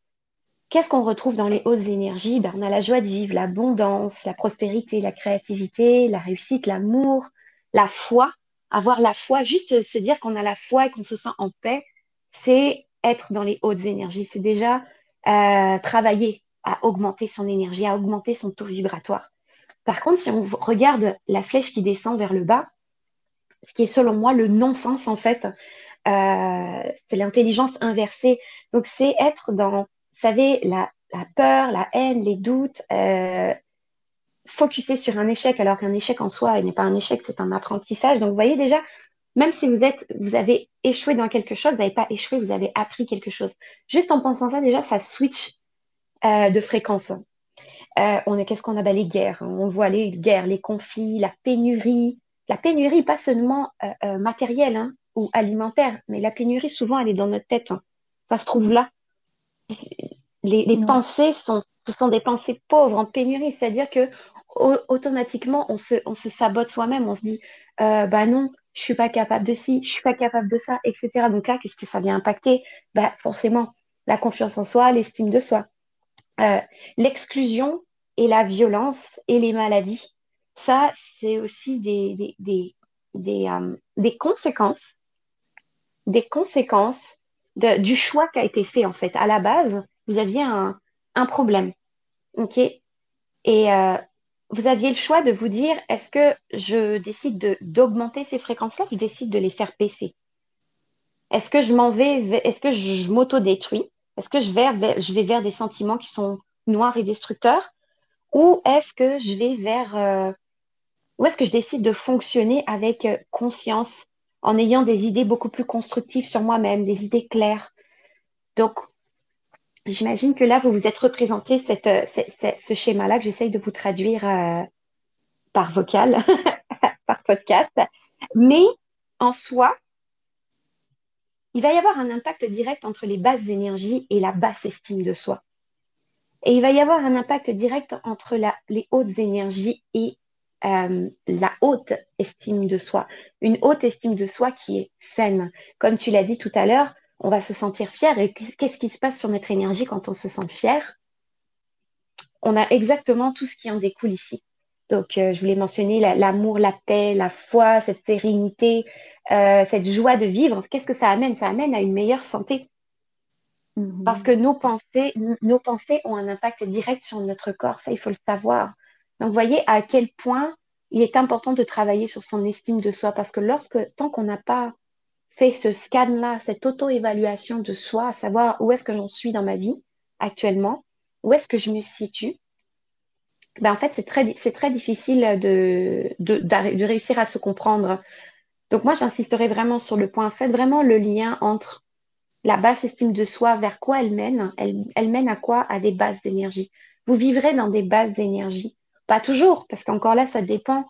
[0.69, 2.41] Qu'est-ce qu'on retrouve dans les hautes énergies?
[2.41, 7.29] Ben, On a la joie de vivre, l'abondance, la prospérité, la créativité, la réussite, l'amour,
[7.73, 8.33] la foi.
[8.69, 11.51] Avoir la foi, juste se dire qu'on a la foi et qu'on se sent en
[11.61, 11.85] paix,
[12.31, 14.27] c'est être dans les hautes énergies.
[14.29, 14.83] C'est déjà
[15.27, 19.31] euh, travailler à augmenter son énergie, à augmenter son taux vibratoire.
[19.85, 22.67] Par contre, si on regarde la flèche qui descend vers le bas,
[23.63, 28.39] ce qui est selon moi le non-sens en fait, euh, c'est l'intelligence inversée.
[28.73, 29.87] Donc c'est être dans
[30.19, 30.89] savez, la,
[31.35, 33.53] peur, la haine, les doutes, euh,
[34.95, 38.19] sur un échec alors qu'un échec en soi n'est pas un échec, c'est un apprentissage.
[38.19, 38.81] Donc vous voyez déjà,
[39.35, 42.71] même si vous êtes, avez échoué dans quelque chose, vous n'avez pas échoué, vous avez
[42.75, 43.53] appris quelque chose.
[43.87, 45.53] Juste en pensant ça, déjà, ça switch
[46.25, 47.11] euh, de fréquence.
[47.99, 49.41] Euh, on est, qu'est-ce qu'on a Les guerres.
[49.41, 49.47] Hein?
[49.47, 52.19] On voit les guerres, les conflits, la pénurie.
[52.49, 57.13] La pénurie, pas seulement euh, matérielle hein, ou alimentaire, mais la pénurie, souvent, elle est
[57.13, 57.71] dans notre tête.
[57.71, 57.81] Hein.
[58.29, 58.89] Ça se trouve là
[60.43, 64.09] les, pensées sont, ce sont des pensées pauvres, en pénurie, c'est-à-dire que
[64.55, 67.39] automatiquement, on se, on se sabote soi-même, on se dit,
[67.81, 70.79] euh, bah non, je suis pas capable de ci, je suis pas capable de ça,
[70.83, 71.29] etc.
[71.29, 72.63] Donc là, qu'est-ce que ça vient impacter?
[72.95, 73.73] Bah, Forcément,
[74.07, 75.65] la confiance en soi, l'estime de soi.
[76.39, 76.59] Euh,
[76.97, 77.81] l'exclusion
[78.17, 80.15] et la violence et les maladies,
[80.55, 82.75] ça, c'est aussi des, des, des,
[83.13, 84.95] des, euh, des conséquences,
[86.07, 87.17] des conséquences
[87.57, 89.15] du choix qui a été fait, en fait.
[89.15, 90.79] À la base, vous aviez un,
[91.27, 91.73] problème.
[92.35, 92.57] OK?
[92.57, 92.81] Et
[93.71, 93.97] euh,
[94.49, 98.85] vous aviez le choix de vous dire est-ce que je décide de, d'augmenter ces fréquences-là
[98.85, 100.13] ou je décide de les faire baisser?
[101.31, 103.89] Est-ce que je m'en vais, est-ce que je, m'auto-détruis?
[104.15, 107.69] Est-ce que je vais, je vais vers des sentiments qui sont noirs et destructeurs?
[108.33, 109.95] Ou est-ce que je vais vers.
[109.95, 110.31] Euh,
[111.17, 114.05] ou est-ce que je décide de fonctionner avec euh, conscience,
[114.47, 117.73] en ayant des idées beaucoup plus constructives sur moi-même, des idées claires
[118.55, 118.79] Donc,
[119.85, 124.21] j'imagine que là, vous vous êtes représenté cette, ce schéma-là que j'essaye de vous traduire
[125.51, 126.23] par vocal,
[127.05, 127.77] par podcast.
[128.35, 128.63] Mais
[129.19, 129.75] en soi,
[131.53, 135.03] il va y avoir un impact direct entre les basses énergies et la basse estime
[135.03, 135.43] de soi.
[136.45, 138.37] Et il va y avoir un impact direct entre
[138.69, 140.17] les hautes énergies et
[140.65, 143.07] euh, la haute estime de soi.
[143.41, 145.51] Une haute estime de soi qui est saine.
[145.77, 148.17] Comme tu l'as dit tout à l'heure, on va se sentir fier.
[148.19, 150.97] Et qu'est-ce qui se passe sur notre énergie quand on se sent fier?
[152.41, 154.43] On a exactement tout ce qui en découle ici.
[154.89, 158.85] Donc, euh, je voulais mentionner l'amour, la, paix, la foi, cette sérénité,
[159.31, 160.63] euh, cette joie de vivre.
[160.69, 161.35] Qu'est-ce que ça amène?
[161.35, 162.69] Ça amène à une meilleure santé.
[163.75, 164.03] Mhm.
[164.05, 167.81] Parce que nos pensées, nos pensées ont un impact direct sur notre corps.
[167.81, 168.73] Ça, il faut le savoir.
[169.19, 170.55] Donc, voyez à quel point
[170.91, 173.11] il est important de travailler sur son estime de soi.
[173.11, 174.73] Parce que lorsque, tant qu'on n'a pas
[175.29, 179.43] fait ce scan-là, cette auto-évaluation de soi, à savoir où est-ce que j'en suis dans
[179.43, 179.83] ma vie
[180.19, 180.83] actuellement,
[181.23, 182.35] où est-ce que je me situe,
[183.59, 188.01] ben, en fait, c'est très, très difficile de, de, de, réussir à se comprendre.
[188.69, 190.29] Donc, moi, j'insisterai vraiment sur le point.
[190.29, 191.83] Faites vraiment le lien entre
[192.43, 194.53] la basse estime de soi, vers quoi elle mène.
[194.57, 195.65] Elle, elle mène à quoi?
[195.69, 196.71] À des bases d'énergie.
[197.07, 198.76] Vous vivrez dans des bases d'énergie.
[199.07, 200.85] Pas toujours, parce qu'encore là, ça dépend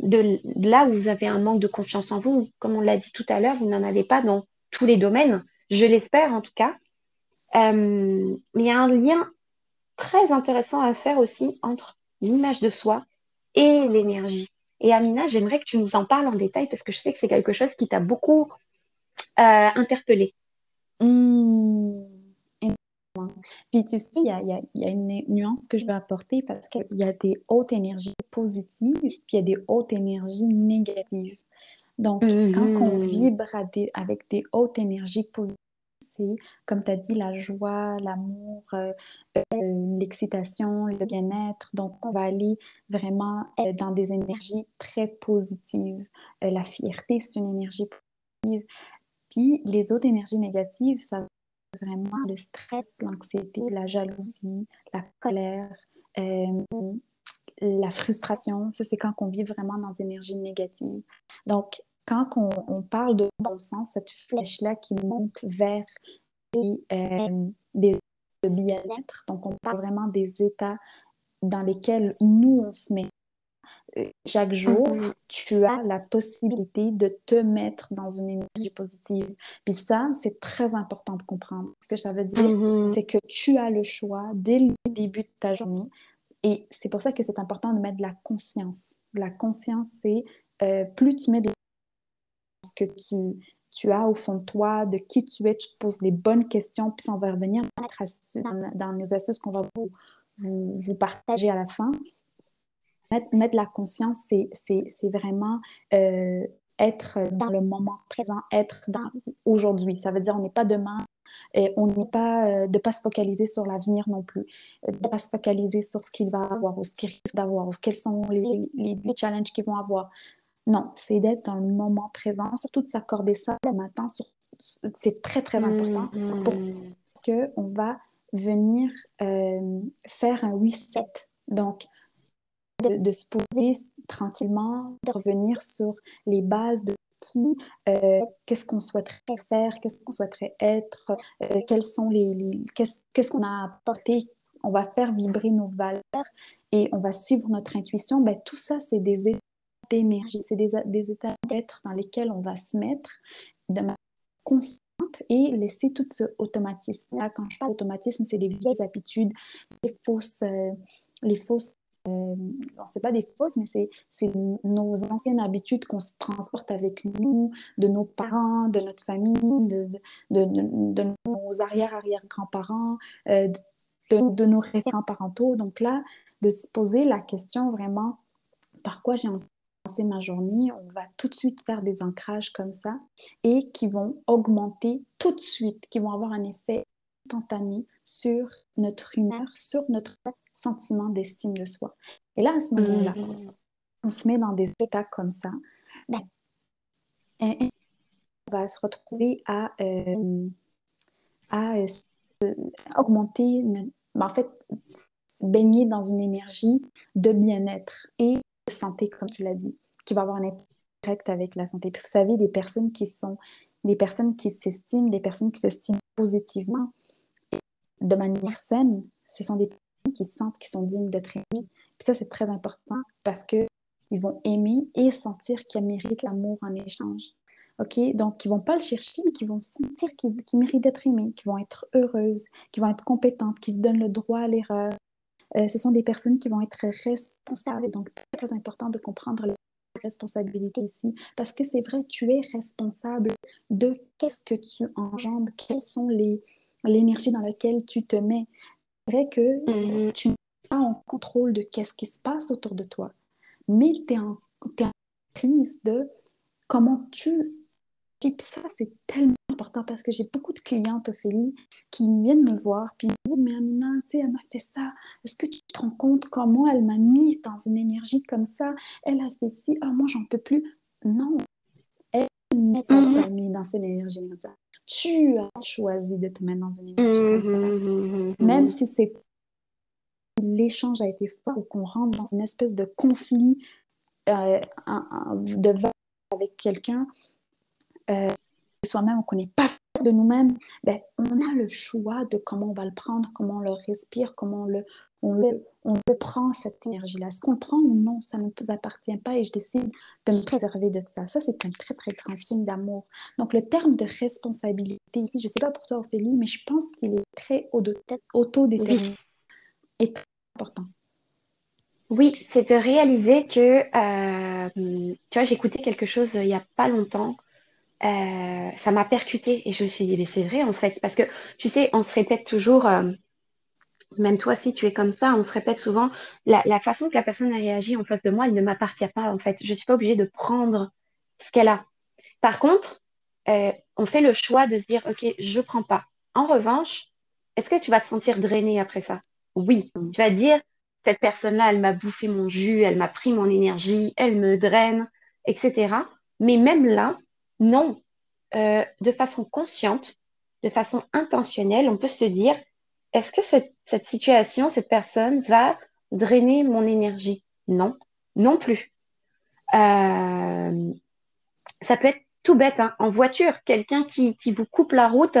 [0.00, 2.50] de là où vous avez un manque de confiance en vous.
[2.58, 5.44] Comme on l'a dit tout à l'heure, vous n'en avez pas dans tous les domaines.
[5.70, 6.74] Je l'espère en tout cas.
[7.54, 9.28] Euh, mais il y a un lien
[9.96, 13.04] très intéressant à faire aussi entre l'image de soi
[13.54, 14.48] et l'énergie.
[14.80, 17.18] Et Amina, j'aimerais que tu nous en parles en détail parce que je sais que
[17.18, 18.50] c'est quelque chose qui t'a beaucoup
[19.38, 20.34] euh, interpellé.
[21.00, 22.09] Mmh.
[23.72, 24.40] Puis tu sais, il y a,
[24.74, 28.14] y a, une nuance que je veux apporter parce qu'il y a des hautes énergies
[28.30, 31.38] positives, puis il y a des hautes énergies négatives.
[31.98, 33.06] Donc, quand on mmh.
[33.08, 33.54] vibre
[33.94, 35.56] avec des hautes énergies positives,
[36.16, 38.92] c'est, comme tu as dit, la joie, l'amour, euh,
[39.36, 39.42] euh,
[39.98, 41.70] l'excitation, le bien-être.
[41.74, 46.06] Donc, on va aller vraiment euh, dans des énergies très positives.
[46.40, 47.86] la fierté, c'est une énergie
[48.42, 48.66] positive.
[49.30, 51.26] Puis, les autres énergies négatives, ça va
[51.80, 55.70] vraiment le stress, l'anxiété, la jalousie, la colère,
[56.16, 58.70] la frustration.
[58.70, 61.02] Ça, c'est quand on vit vraiment dans des énergies négatives.
[61.46, 65.84] Donc, quand on, parle de bon sens, cette flèche-là qui monte vers
[66.56, 67.98] euh, des
[68.42, 70.78] de bien-être, donc on parle vraiment des états
[71.42, 73.08] dans lesquels nous, on se met.
[73.96, 75.12] Euh, chaque jour, mm-hmm.
[75.28, 79.34] tu as la possibilité de te mettre dans une énergie positive.
[79.64, 81.70] Puis ça, c'est très important de comprendre.
[81.82, 82.94] Ce que ça veut dire, mm-hmm.
[82.94, 85.88] c'est que tu as le choix dès le début de ta journée.
[86.42, 88.96] Et c'est pour ça que c'est important de mettre de la conscience.
[89.12, 90.24] La conscience, c'est
[90.62, 91.50] euh, plus tu mets de
[92.76, 93.38] que tu,
[93.70, 96.48] tu as au fond de toi, de qui tu es, tu te poses les bonnes
[96.48, 97.62] questions, puis on va revenir
[98.74, 99.90] dans, nos astuces qu'on va vous,
[100.38, 101.90] vous, partager à la fin.
[103.10, 104.18] Mettre, mettre la conscience,
[104.52, 105.60] c'est vraiment
[105.92, 106.46] euh,
[106.78, 109.10] être dans le moment présent, être dans
[109.44, 109.96] aujourd'hui.
[109.96, 110.98] Ça veut dire on n'est pas demain,
[111.54, 114.46] et on n'est pas euh, de pas se focaliser sur l'avenir non plus,
[114.86, 117.68] de ne pas se focaliser sur ce qu'il va avoir ou ce qu'il risque d'avoir,
[117.68, 120.10] ou quels sont les, les, les challenges qu'ils vont avoir.
[120.66, 124.06] Non, c'est d'être dans le moment présent, surtout de s'accorder ça le matin.
[124.94, 126.44] C'est très, très important mm-hmm.
[126.44, 127.98] parce qu'on va
[128.32, 128.90] venir
[129.22, 131.10] euh, faire un reset.
[131.48, 131.86] Donc,
[132.80, 135.94] de, se poser tranquillement, de revenir sur
[136.26, 137.56] les bases de qui,
[137.88, 141.12] euh, qu'est-ce qu'on souhaiterait faire, qu'est-ce qu'on souhaiterait être,
[141.42, 144.28] euh, quels sont les, qu'est-ce qu'on a apporté,
[144.62, 146.02] on va faire vibrer nos valeurs
[146.72, 148.20] et on va suivre notre intuition.
[148.20, 149.36] Ben, tout ça, c'est des
[149.90, 150.42] d'énergie.
[150.46, 153.10] C'est des, états d'être dans lesquels on va se mettre
[153.68, 153.96] de manière
[154.44, 154.80] constante
[155.28, 157.18] et laisser tout ce automatisme.
[157.34, 159.32] Quand je parle d'automatisme, c'est des vieilles habitudes,
[159.82, 160.70] les fausses, euh,
[161.22, 161.76] les fausses
[162.08, 162.34] euh,
[162.86, 167.88] c'est pas des fausses, mais c'est nos anciennes habitudes qu'on se transporte avec nous, de
[167.88, 169.34] nos parents, de notre famille,
[169.68, 169.88] de,
[170.30, 170.44] de,
[170.92, 173.48] de, nos arrière-arrière-grands-parents, euh,
[174.10, 175.56] de, nos référents parentaux.
[175.56, 176.02] Donc là,
[176.42, 178.16] de se poser la question vraiment,
[178.82, 179.44] par quoi j'ai envie
[180.04, 182.98] ma journée, on va tout de suite faire des ancrages comme ça
[183.42, 186.84] et qui vont augmenter tout de suite, qui vont avoir un effet
[187.26, 190.16] instantané sur notre humeur, sur notre
[190.60, 191.96] sentiment d'estime de soi.
[192.36, 193.52] Et là, à ce moment-là, mmh.
[194.04, 195.50] on se met dans des états comme ça.
[196.08, 196.20] Ben,
[197.40, 197.70] on
[198.50, 200.48] va se retrouver à, euh,
[201.50, 202.54] à euh,
[202.96, 204.48] augmenter, ben, en fait,
[205.28, 206.82] se baigner dans une énergie
[207.14, 210.66] de bien-être et de santé, comme tu l'as dit qui va avoir un impact
[211.02, 211.90] direct avec la santé.
[211.90, 213.38] Puis vous savez, des personnes qui sont
[213.84, 216.92] des personnes qui s'estiment, des personnes qui s'estiment positivement,
[218.00, 221.44] de manière saine, ce sont des personnes qui sentent qu'ils sont dignes d'être aimés.
[221.52, 223.68] Puis ça, c'est très important parce qu'ils
[224.10, 227.22] vont aimer et sentir qu'ils méritent l'amour en échange.
[227.78, 227.98] OK?
[228.14, 231.50] Donc, ils vont pas le chercher, mais qu'ils vont sentir qu'ils méritent d'être aimés, qu'ils
[231.50, 234.92] vont être heureuses, qu'ils vont être compétentes, qu'ils se donnent le droit à l'erreur.
[235.56, 237.90] Euh, ce sont des personnes qui vont être responsables.
[237.90, 239.54] Donc, très, très important de comprendre la
[240.02, 241.14] responsabilité ici.
[241.36, 243.32] Parce que c'est vrai, tu es responsable
[243.70, 246.42] de qu'est-ce que tu engendres, quelles sont les
[246.84, 248.46] l'énergie dans laquelle tu te mets.
[249.10, 250.12] Vrai que mm-hmm.
[250.12, 250.34] tu n'es
[250.68, 253.12] pas en contrôle de qu'est-ce qui se passe autour de toi,
[253.66, 254.38] mais tu es en,
[255.34, 256.08] crise de
[256.68, 257.54] comment tu
[258.20, 261.54] puis ça, c'est tellement important parce que j'ai beaucoup de clientes, Ophélie,
[261.90, 264.92] qui viennent me voir, puis me disent, mais Amina, tu sais, elle m'a fait ça.
[265.24, 268.74] Est-ce que tu te rends compte comment elle m'a mis dans une énergie comme ça?
[269.04, 270.76] Elle a fait ci, ah, moi, j'en peux plus.
[271.02, 271.38] Non,
[272.12, 273.30] elle n'est pas mm-hmm.
[273.30, 274.54] mis dans cette énergie comme ça.
[274.98, 277.58] Tu as choisi de te mettre dans une énergie comme ça.
[277.58, 278.34] Mm-hmm.
[278.44, 279.12] Même si c'est
[280.42, 283.58] l'échange a été fort ou qu'on rentre dans une espèce de conflit
[284.28, 284.60] euh,
[285.34, 285.74] de
[286.32, 287.06] avec quelqu'un,
[288.10, 288.28] euh,
[288.84, 289.66] soi-même, on ne connaît pas
[290.02, 293.60] de nous-mêmes, ben, on a le choix de comment on va le prendre, comment on
[293.60, 294.84] le respire, comment on le,
[295.22, 297.28] on le, on le prend, cette énergie-là.
[297.28, 299.90] Est-ce qu'on le prend ou non, ça ne nous appartient pas et je décide
[300.26, 301.28] de me préserver de ça.
[301.28, 303.06] Ça, c'est un très, très grand signe d'amour.
[303.38, 306.64] Donc, le terme de responsabilité ici, je ne sais pas pour toi, Ophélie, mais je
[306.64, 307.68] pense qu'il est très
[308.32, 309.14] autodéterminé
[309.98, 310.24] et très
[310.56, 310.84] important.
[312.08, 316.88] Oui, c'est de réaliser que, euh, tu vois, écouté quelque chose il n'y a pas
[316.88, 317.36] longtemps
[318.02, 321.14] euh, ça m'a percuté et je me suis dit, mais c'est vrai en fait, parce
[321.14, 321.24] que
[321.58, 323.10] tu sais, on se répète toujours, euh,
[324.16, 326.10] même toi si tu es comme ça, on se répète souvent,
[326.46, 329.32] la, façon que la personne a réagi en face de moi, elle ne m'appartient pas
[329.32, 329.58] en fait.
[329.62, 330.90] Je ne suis pas obligée de prendre
[331.40, 331.84] ce qu'elle a.
[332.40, 333.00] Par contre,
[333.48, 336.04] euh, on fait le choix de se dire, ok, je prends pas.
[336.34, 337.06] En revanche,
[337.56, 339.20] est-ce que tu vas te sentir drainé après ça?
[339.54, 339.92] Oui.
[339.94, 340.60] Tu vas dire,
[341.04, 345.10] cette personne-là, elle m'a bouffé mon jus, elle m'a pris mon énergie, elle me draine,
[345.46, 345.94] etc.
[346.38, 347.18] Mais même là,
[347.60, 348.00] non,
[348.56, 350.16] euh, de façon consciente,
[350.64, 352.56] de façon intentionnelle, on peut se dire,
[353.12, 353.74] est-ce que cette,
[354.06, 355.78] situation, cette personne va
[356.10, 357.44] drainer mon énergie?
[357.68, 357.96] Non,
[358.34, 358.92] non plus.
[359.74, 360.92] Euh,
[361.82, 362.94] ça peut être tout bête, hein.
[362.98, 365.38] en voiture, quelqu'un qui, vous coupe la route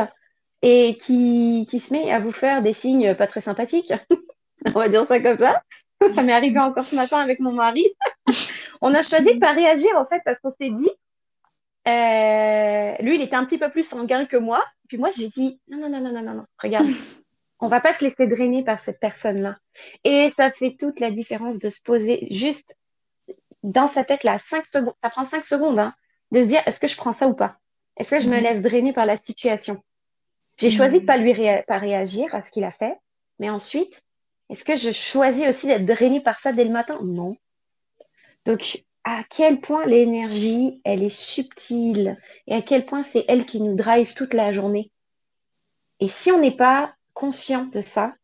[0.62, 3.92] et qui, se met à vous faire des signes pas très sympathiques.
[4.66, 5.62] On va dire ça comme ça.
[6.14, 7.86] Ça m'est arrivé encore ce matin avec mon mari.
[8.80, 10.90] On a choisi de pas réagir en fait parce qu'on s'est dit,
[11.88, 14.64] euh, lui, il était un petit peu plus sanguin que moi.
[14.88, 16.86] Puis moi, je lui ai dit non, non, non, non, non, non, regarde,
[17.60, 19.56] on va pas se laisser drainer par cette personne-là.
[20.04, 22.74] Et ça fait toute la différence de se poser juste
[23.62, 24.94] dans sa tête là, 5 secondes.
[25.02, 25.94] Ça prend 5 secondes hein,
[26.32, 27.56] de se dire est-ce que je prends ça ou pas?
[27.96, 28.42] Est-ce que je me mhm.
[28.42, 29.82] laisse drainer par la situation?
[30.58, 31.06] J'ai choisi de mhm.
[31.06, 31.34] pas lui
[31.66, 32.96] pas réagir à ce qu'il a fait,
[33.38, 34.02] mais ensuite,
[34.50, 36.98] est-ce que je choisis aussi d'être drainée par ça dès le matin?
[37.02, 37.36] Non.
[38.44, 43.60] Donc, à quel point l'énergie, elle est subtile et à quel point c'est elle qui
[43.60, 44.90] nous drive toute la journée.
[46.00, 48.14] Et si on n'est pas conscient de ça,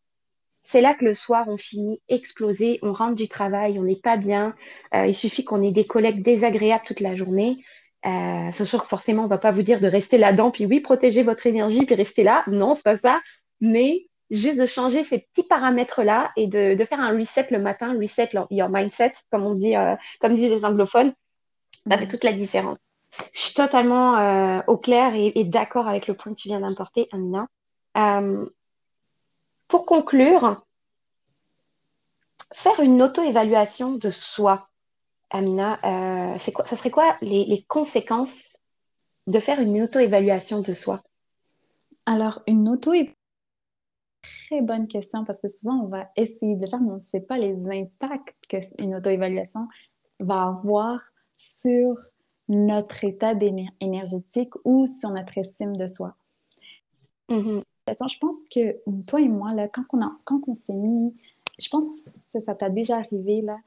[0.65, 4.17] c'est là que le soir, on finit explosé, on rentre du travail, on n'est pas
[4.17, 4.55] bien.
[4.95, 7.59] Euh, il suffit qu'on ait des collègues désagréables toute la journée.
[8.05, 11.23] Euh, que forcément, on ne va pas vous dire de rester là-dedans, puis oui, protéger
[11.23, 12.45] votre énergie, puis rester là.
[12.49, 13.21] Non, c'est pas ça.
[13.61, 18.31] Mais juste de changer ces petits paramètres-là et de, faire un reset le matin, reset
[18.51, 21.13] your mindset, comme on dit, euh, comme disent les anglophones,
[21.89, 22.79] ça fait toute la différence.
[23.33, 27.09] Je suis totalement euh, au clair et, d'accord avec le point que tu viens d'importer,
[27.13, 27.47] Amina.
[27.97, 28.47] Euh,
[29.69, 30.63] pour conclure,
[32.53, 34.69] faire une auto-évaluation de soi,
[35.31, 35.79] Amina,
[36.39, 38.57] c'est quoi, ça serait quoi les, les conséquences
[39.27, 41.03] de faire une auto-évaluation de soi?
[42.07, 43.17] Alors, une auto-évaluation,
[44.49, 47.21] très bonne question parce que souvent, on va essayer de faire, mais on ne sait
[47.21, 49.69] pas les impacts qu'une auto-évaluation
[50.21, 51.01] va avoir
[51.35, 51.97] sur
[52.49, 53.33] notre état
[53.81, 56.15] énergétique ou sur notre estime de soi.
[57.29, 57.63] Mm-hmm.
[57.89, 58.77] Je pense que
[59.09, 61.15] toi et moi, là, quand on, quand on s'est mis,
[61.59, 61.85] je pense
[62.33, 63.59] que ça t'a déjà arrivé, là,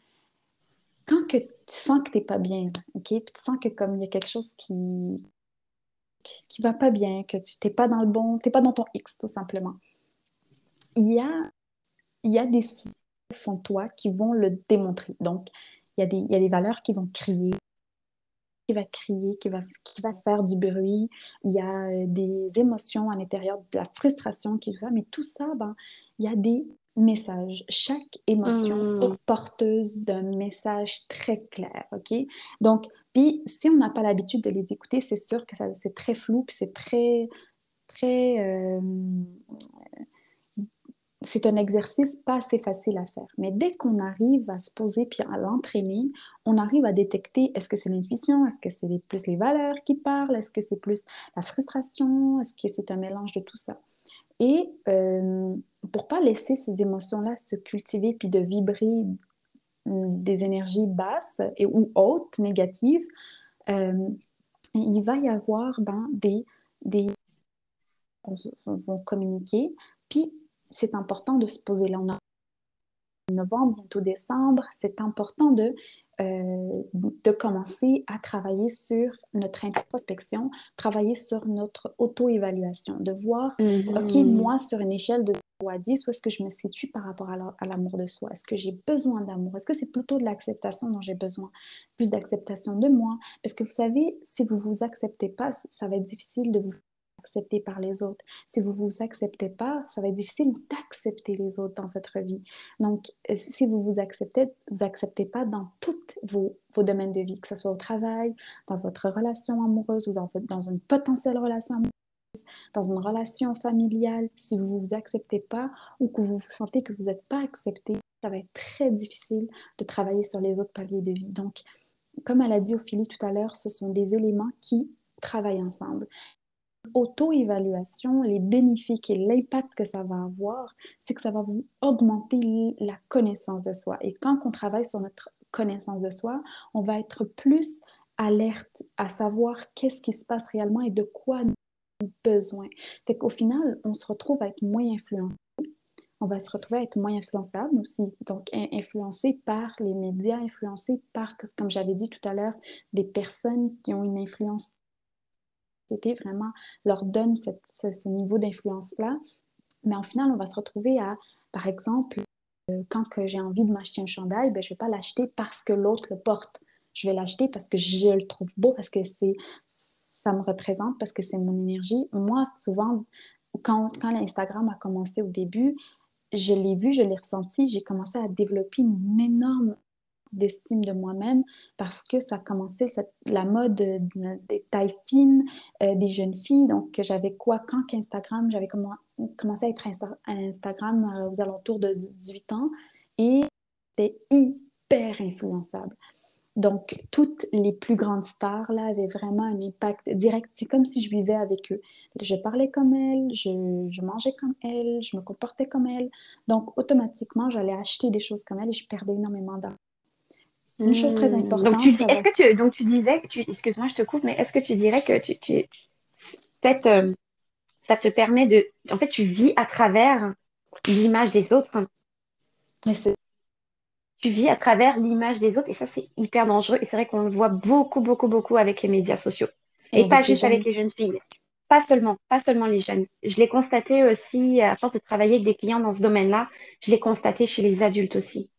[1.05, 3.07] quand que tu sens que tu n'es pas bien, OK?
[3.07, 5.21] Puis tu sens que comme il y a quelque chose qui
[6.49, 8.73] qui va pas bien, que tu n'es pas dans le bon, tu n'es pas dans
[8.73, 9.75] ton X, tout simplement
[10.99, 11.51] il y a,
[12.23, 12.91] il y a des signes
[13.47, 15.15] en toi qui vont le démontrer.
[15.21, 15.47] Donc,
[15.97, 17.53] il y, a des, il y a des valeurs qui vont crier,
[18.67, 21.09] qui va crier, qui va, qui va faire du bruit.
[21.43, 25.23] Il y a euh, des émotions à l'intérieur, de la frustration qui va, mais tout
[25.23, 25.75] ça, ben,
[26.17, 26.65] il y a des
[26.97, 27.63] messages.
[27.69, 29.03] Chaque émotion mmh.
[29.03, 32.13] est porteuse d'un message très clair, OK?
[32.59, 36.13] Donc, puis si on n'a pas l'habitude de les écouter, c'est sûr que c'est très
[36.13, 37.29] flou, puis c'est très,
[37.87, 38.39] très...
[38.39, 38.81] Euh,
[41.21, 43.27] c'est un exercice pas assez facile à faire.
[43.37, 46.11] Mais dès qu'on arrive à se poser puis à l'entraîner,
[46.45, 49.95] on arrive à détecter est-ce que c'est l'intuition, est-ce que c'est plus les valeurs qui
[49.95, 51.03] parlent, est-ce que c'est plus
[51.35, 53.79] la frustration, est-ce que c'est un mélange de tout ça.
[54.39, 55.53] Et euh,
[55.91, 59.03] pour pas laisser ces émotions-là se cultiver puis de vibrer
[59.85, 63.05] des énergies basses et, ou hautes, négatives,
[63.69, 64.09] euh,
[64.73, 66.45] il va y avoir ben, des,
[66.85, 67.07] des
[68.65, 69.73] vont communiquer.
[70.07, 70.31] Puis
[70.71, 71.99] c'est important de se poser là.
[71.99, 72.19] On a
[73.31, 75.75] novembre, bientôt décembre, c'est important de,
[76.19, 84.03] euh, de commencer à travailler sur notre introspection, travailler sur notre auto-évaluation, de voir, mm-hmm.
[84.03, 86.87] OK, moi, sur une échelle de 0 à 10, où est-ce que je me situe
[86.87, 88.29] par rapport à l'amour de soi?
[88.31, 89.55] Est-ce que j'ai besoin d'amour?
[89.55, 91.51] Est-ce que c'est plutôt de l'acceptation dont j'ai besoin?
[91.97, 93.17] Plus d'acceptation de moi?
[93.43, 96.59] Parce que vous savez, si vous ne vous acceptez pas, ça va être difficile de
[96.59, 96.73] vous
[97.29, 98.23] accepté par les autres.
[98.47, 102.19] Si vous ne vous acceptez pas, ça va être difficile d'accepter les autres dans votre
[102.19, 102.41] vie.
[102.79, 107.39] Donc, euh, si vous vous acceptez, vous acceptez pas dans tous vos, domaines de vie,
[107.39, 108.33] que ce soit au travail,
[108.67, 114.29] dans votre relation amoureuse ou dans, dans une potentielle relation amoureuse, dans une relation familiale,
[114.37, 117.93] si vous ne vous acceptez pas ou que vous sentez que vous n'êtes pas accepté,
[118.23, 121.25] ça va être très difficile de travailler sur les autres paliers de vie.
[121.25, 121.63] Donc,
[122.25, 124.89] comme elle a dit Ophélie tout à l'heure, ce sont des éléments qui
[125.21, 126.07] travaillent ensemble
[126.93, 132.75] auto-évaluation, les bénéfices et l'impact que ça va avoir, c'est que ça va vous augmenter
[132.79, 133.97] la connaissance de soi.
[134.01, 136.41] Et quand on travaille sur notre connaissance de soi,
[136.73, 137.81] on va être plus
[138.17, 141.53] alerte à savoir qu'est-ce qui se passe réellement et de quoi nous
[142.01, 142.67] avons besoin.
[143.07, 145.35] Fait qu'au final, on se retrouve à être moins influencé.
[146.21, 148.03] On va se retrouver à être moins influençable aussi.
[148.27, 152.55] Donc, influencé par les médias, influencé par, comme j'avais dit tout à l'heure,
[152.91, 154.71] des personnes qui ont une influence
[156.21, 156.51] vraiment
[156.85, 157.49] leur donne ce,
[158.07, 159.17] niveau d'influence-là.
[159.83, 161.15] Mais en final, on va se retrouver à,
[161.51, 162.21] par exemple,
[162.69, 165.63] euh, quand j'ai envie de m'acheter un chandail, ben, je ne vais pas l'acheter parce
[165.63, 166.61] que l'autre le porte.
[166.93, 169.35] Je vais l'acheter parce que je le trouve beau, parce que c'est
[170.21, 172.09] ça me représente, parce que c'est mon énergie.
[172.11, 173.05] Moi, souvent,
[173.63, 175.77] quand, quand l'Instagram a commencé au début,
[176.33, 179.75] je l'ai vu, je l'ai ressenti, j'ai commencé à développer une énorme
[180.31, 181.43] d'estime de moi-même
[181.77, 182.87] parce que ça commençait
[183.25, 185.43] la mode des tailles fines
[185.83, 186.67] euh, des jeunes filles.
[186.67, 188.67] Donc, j'avais quoi quand qu'Instagram, j'avais
[189.37, 192.69] commencé à être à Instagram euh, aux alentours de 18 ans
[193.17, 193.41] et
[193.97, 195.95] c'était hyper influençable.
[196.55, 200.49] Donc, toutes les plus grandes stars là avaient vraiment un impact direct.
[200.51, 201.79] C'est comme si je vivais avec eux.
[202.21, 206.09] Je parlais comme elles, je, je mangeais comme elles, je me comportais comme elles.
[206.49, 209.77] Donc, automatiquement, j'allais acheter des choses comme elles et je perdais énormément d'argent.
[210.79, 211.39] Une chose très hmm.
[211.39, 211.73] importante.
[211.73, 214.53] Donc tu, est-ce que tu, donc tu disais, tu, excuse-moi, je te coupe, mais est-ce
[214.53, 215.65] que tu dirais que tu, tu
[216.63, 217.13] cette, euh,
[217.87, 220.33] ça te permet de, en fait, tu vis à travers
[220.87, 221.85] l'image des autres.
[222.85, 223.15] Mais c'est...
[224.21, 227.05] Tu vis à travers l'image des autres et ça c'est hyper dangereux et c'est vrai
[227.05, 229.47] qu'on le voit beaucoup, beaucoup, beaucoup avec les médias sociaux
[229.93, 231.19] et, pas juste avec les jeunes filles.
[231.69, 233.05] Pas seulement, pas seulement les jeunes.
[233.23, 236.49] Je l'ai constaté aussi à force de travailler avec des clients dans ce domaine-là.
[236.83, 238.49] Je l'ai constaté chez les adultes aussi.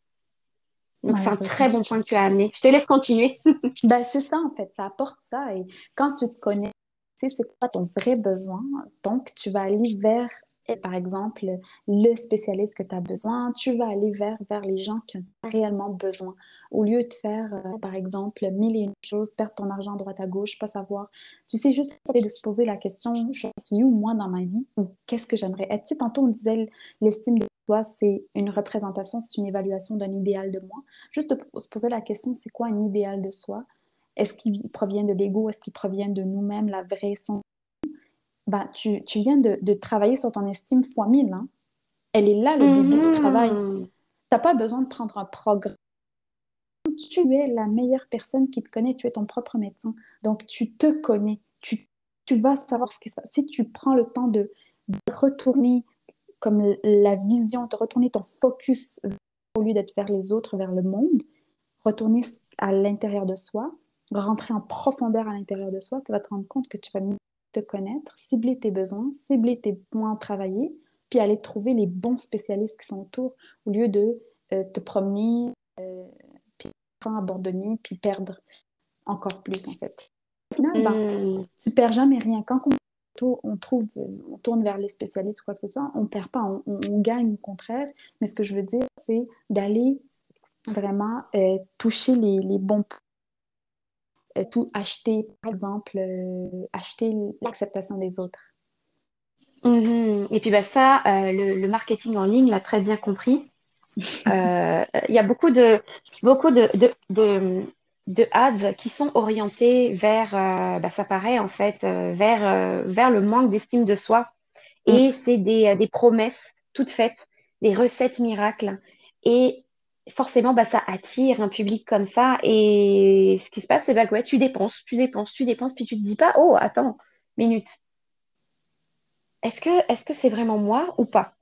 [1.02, 2.50] Donc, c'est un très bon point que tu as amené.
[2.54, 3.40] Je te laisse continuer.
[3.84, 4.72] ben, c'est ça, en fait.
[4.74, 5.54] Ça apporte ça.
[5.54, 6.72] Et quand tu te connais,
[7.18, 8.62] tu sais, c'est quoi ton vrai besoin?
[9.02, 10.28] Donc, tu vas aller vers
[10.76, 11.46] par exemple,
[11.88, 15.24] le spécialiste que tu as besoin, tu vas aller vers, vers les gens qui ont
[15.42, 16.34] réellement besoin.
[16.70, 20.20] Au lieu de faire, euh, par exemple, mille et une choses, perdre ton argent droite
[20.20, 21.10] à gauche, pas savoir.
[21.48, 24.66] Tu sais, juste de se poser la question, je suis où moi dans ma vie?
[24.76, 25.66] Ou qu'est-ce que j'aimerais?
[25.70, 25.84] Être.
[25.84, 26.68] Tu sais, tantôt on disait
[27.00, 27.46] l'estime de
[27.82, 30.82] c'est une représentation, c'est une évaluation d'un idéal de moi.
[31.10, 33.64] Juste de se poser la question, c'est quoi un idéal de soi?
[34.16, 35.48] Est-ce qu'il provient de l'ego?
[35.48, 37.42] Est-ce qu'il provient de nous-mêmes, la vraie sens
[38.46, 41.32] ben, tu, tu viens de, de, travailler sur ton estime fois mille.
[41.32, 41.46] Hein?
[42.12, 43.50] Elle est là, le début du travail.
[43.50, 43.84] Mm-hmm.
[43.84, 43.90] Tu
[44.32, 45.76] n'as pas besoin de prendre un programme.
[46.98, 49.94] Tu es la meilleure personne qui te connaît, tu es ton propre médecin.
[50.24, 51.38] Donc, tu te connais.
[51.60, 51.86] Tu,
[52.26, 53.30] tu vas savoir ce qui se passe.
[53.32, 54.50] Si tu prends le temps de,
[54.88, 55.84] de retourner
[56.40, 59.00] comme la vision, de retourner ton focus
[59.56, 61.22] au lieu d'être vers les autres, vers le monde,
[61.84, 62.22] retourner
[62.58, 63.72] à l'intérieur de soi,
[64.12, 67.00] rentrer en profondeur à l'intérieur de soi, tu vas te rendre compte que tu vas
[67.52, 70.74] te connaître, cibler tes besoins, cibler tes points travailler,
[71.08, 73.34] puis aller trouver les bons spécialistes qui sont autour,
[73.66, 74.20] au lieu de
[74.52, 76.06] euh, te promener, euh,
[76.58, 76.70] puis
[77.04, 78.40] abandonner, puis perdre
[79.06, 80.10] encore plus, en fait.
[80.52, 81.46] Au final, ben, hmm.
[81.58, 82.42] tu perds jamais rien.
[82.42, 82.70] Quand on,
[83.14, 87.00] trouve, on tourne vers les spécialistes ou quoi que ce soit, on perd pas, on,
[87.00, 87.86] gagne au contraire.
[88.20, 90.00] Mais ce que je veux dire, c'est d'aller
[90.66, 92.98] vraiment euh, toucher les, bons points
[94.50, 98.54] tout acheter, par exemple, euh, acheter l'acceptation des autres.
[99.64, 100.28] Mhm.
[100.30, 103.50] Et puis bah, ça, euh, le, marketing en ligne l'a très bien compris.
[104.28, 105.82] Euh, Il y a beaucoup de,
[106.22, 106.70] beaucoup de,
[108.10, 112.82] de ads qui sont orientés vers, euh, bah, ça paraît en fait, euh, vers, euh,
[112.84, 114.28] vers le manque d'estime de soi.
[114.86, 114.92] Mm.
[114.92, 117.28] Et c'est des, des promesses toutes faites,
[117.62, 118.80] des recettes miracles.
[119.22, 119.64] Et
[120.12, 122.38] forcément, bah, ça attire un public comme ça.
[122.42, 125.74] Et ce qui se passe, c'est bah, que ouais, tu dépenses, tu dépenses, tu dépenses,
[125.74, 126.98] puis tu te dis pas, oh, attends,
[127.36, 127.68] minute,
[129.44, 131.34] est-ce que, est-ce que c'est vraiment moi ou pas?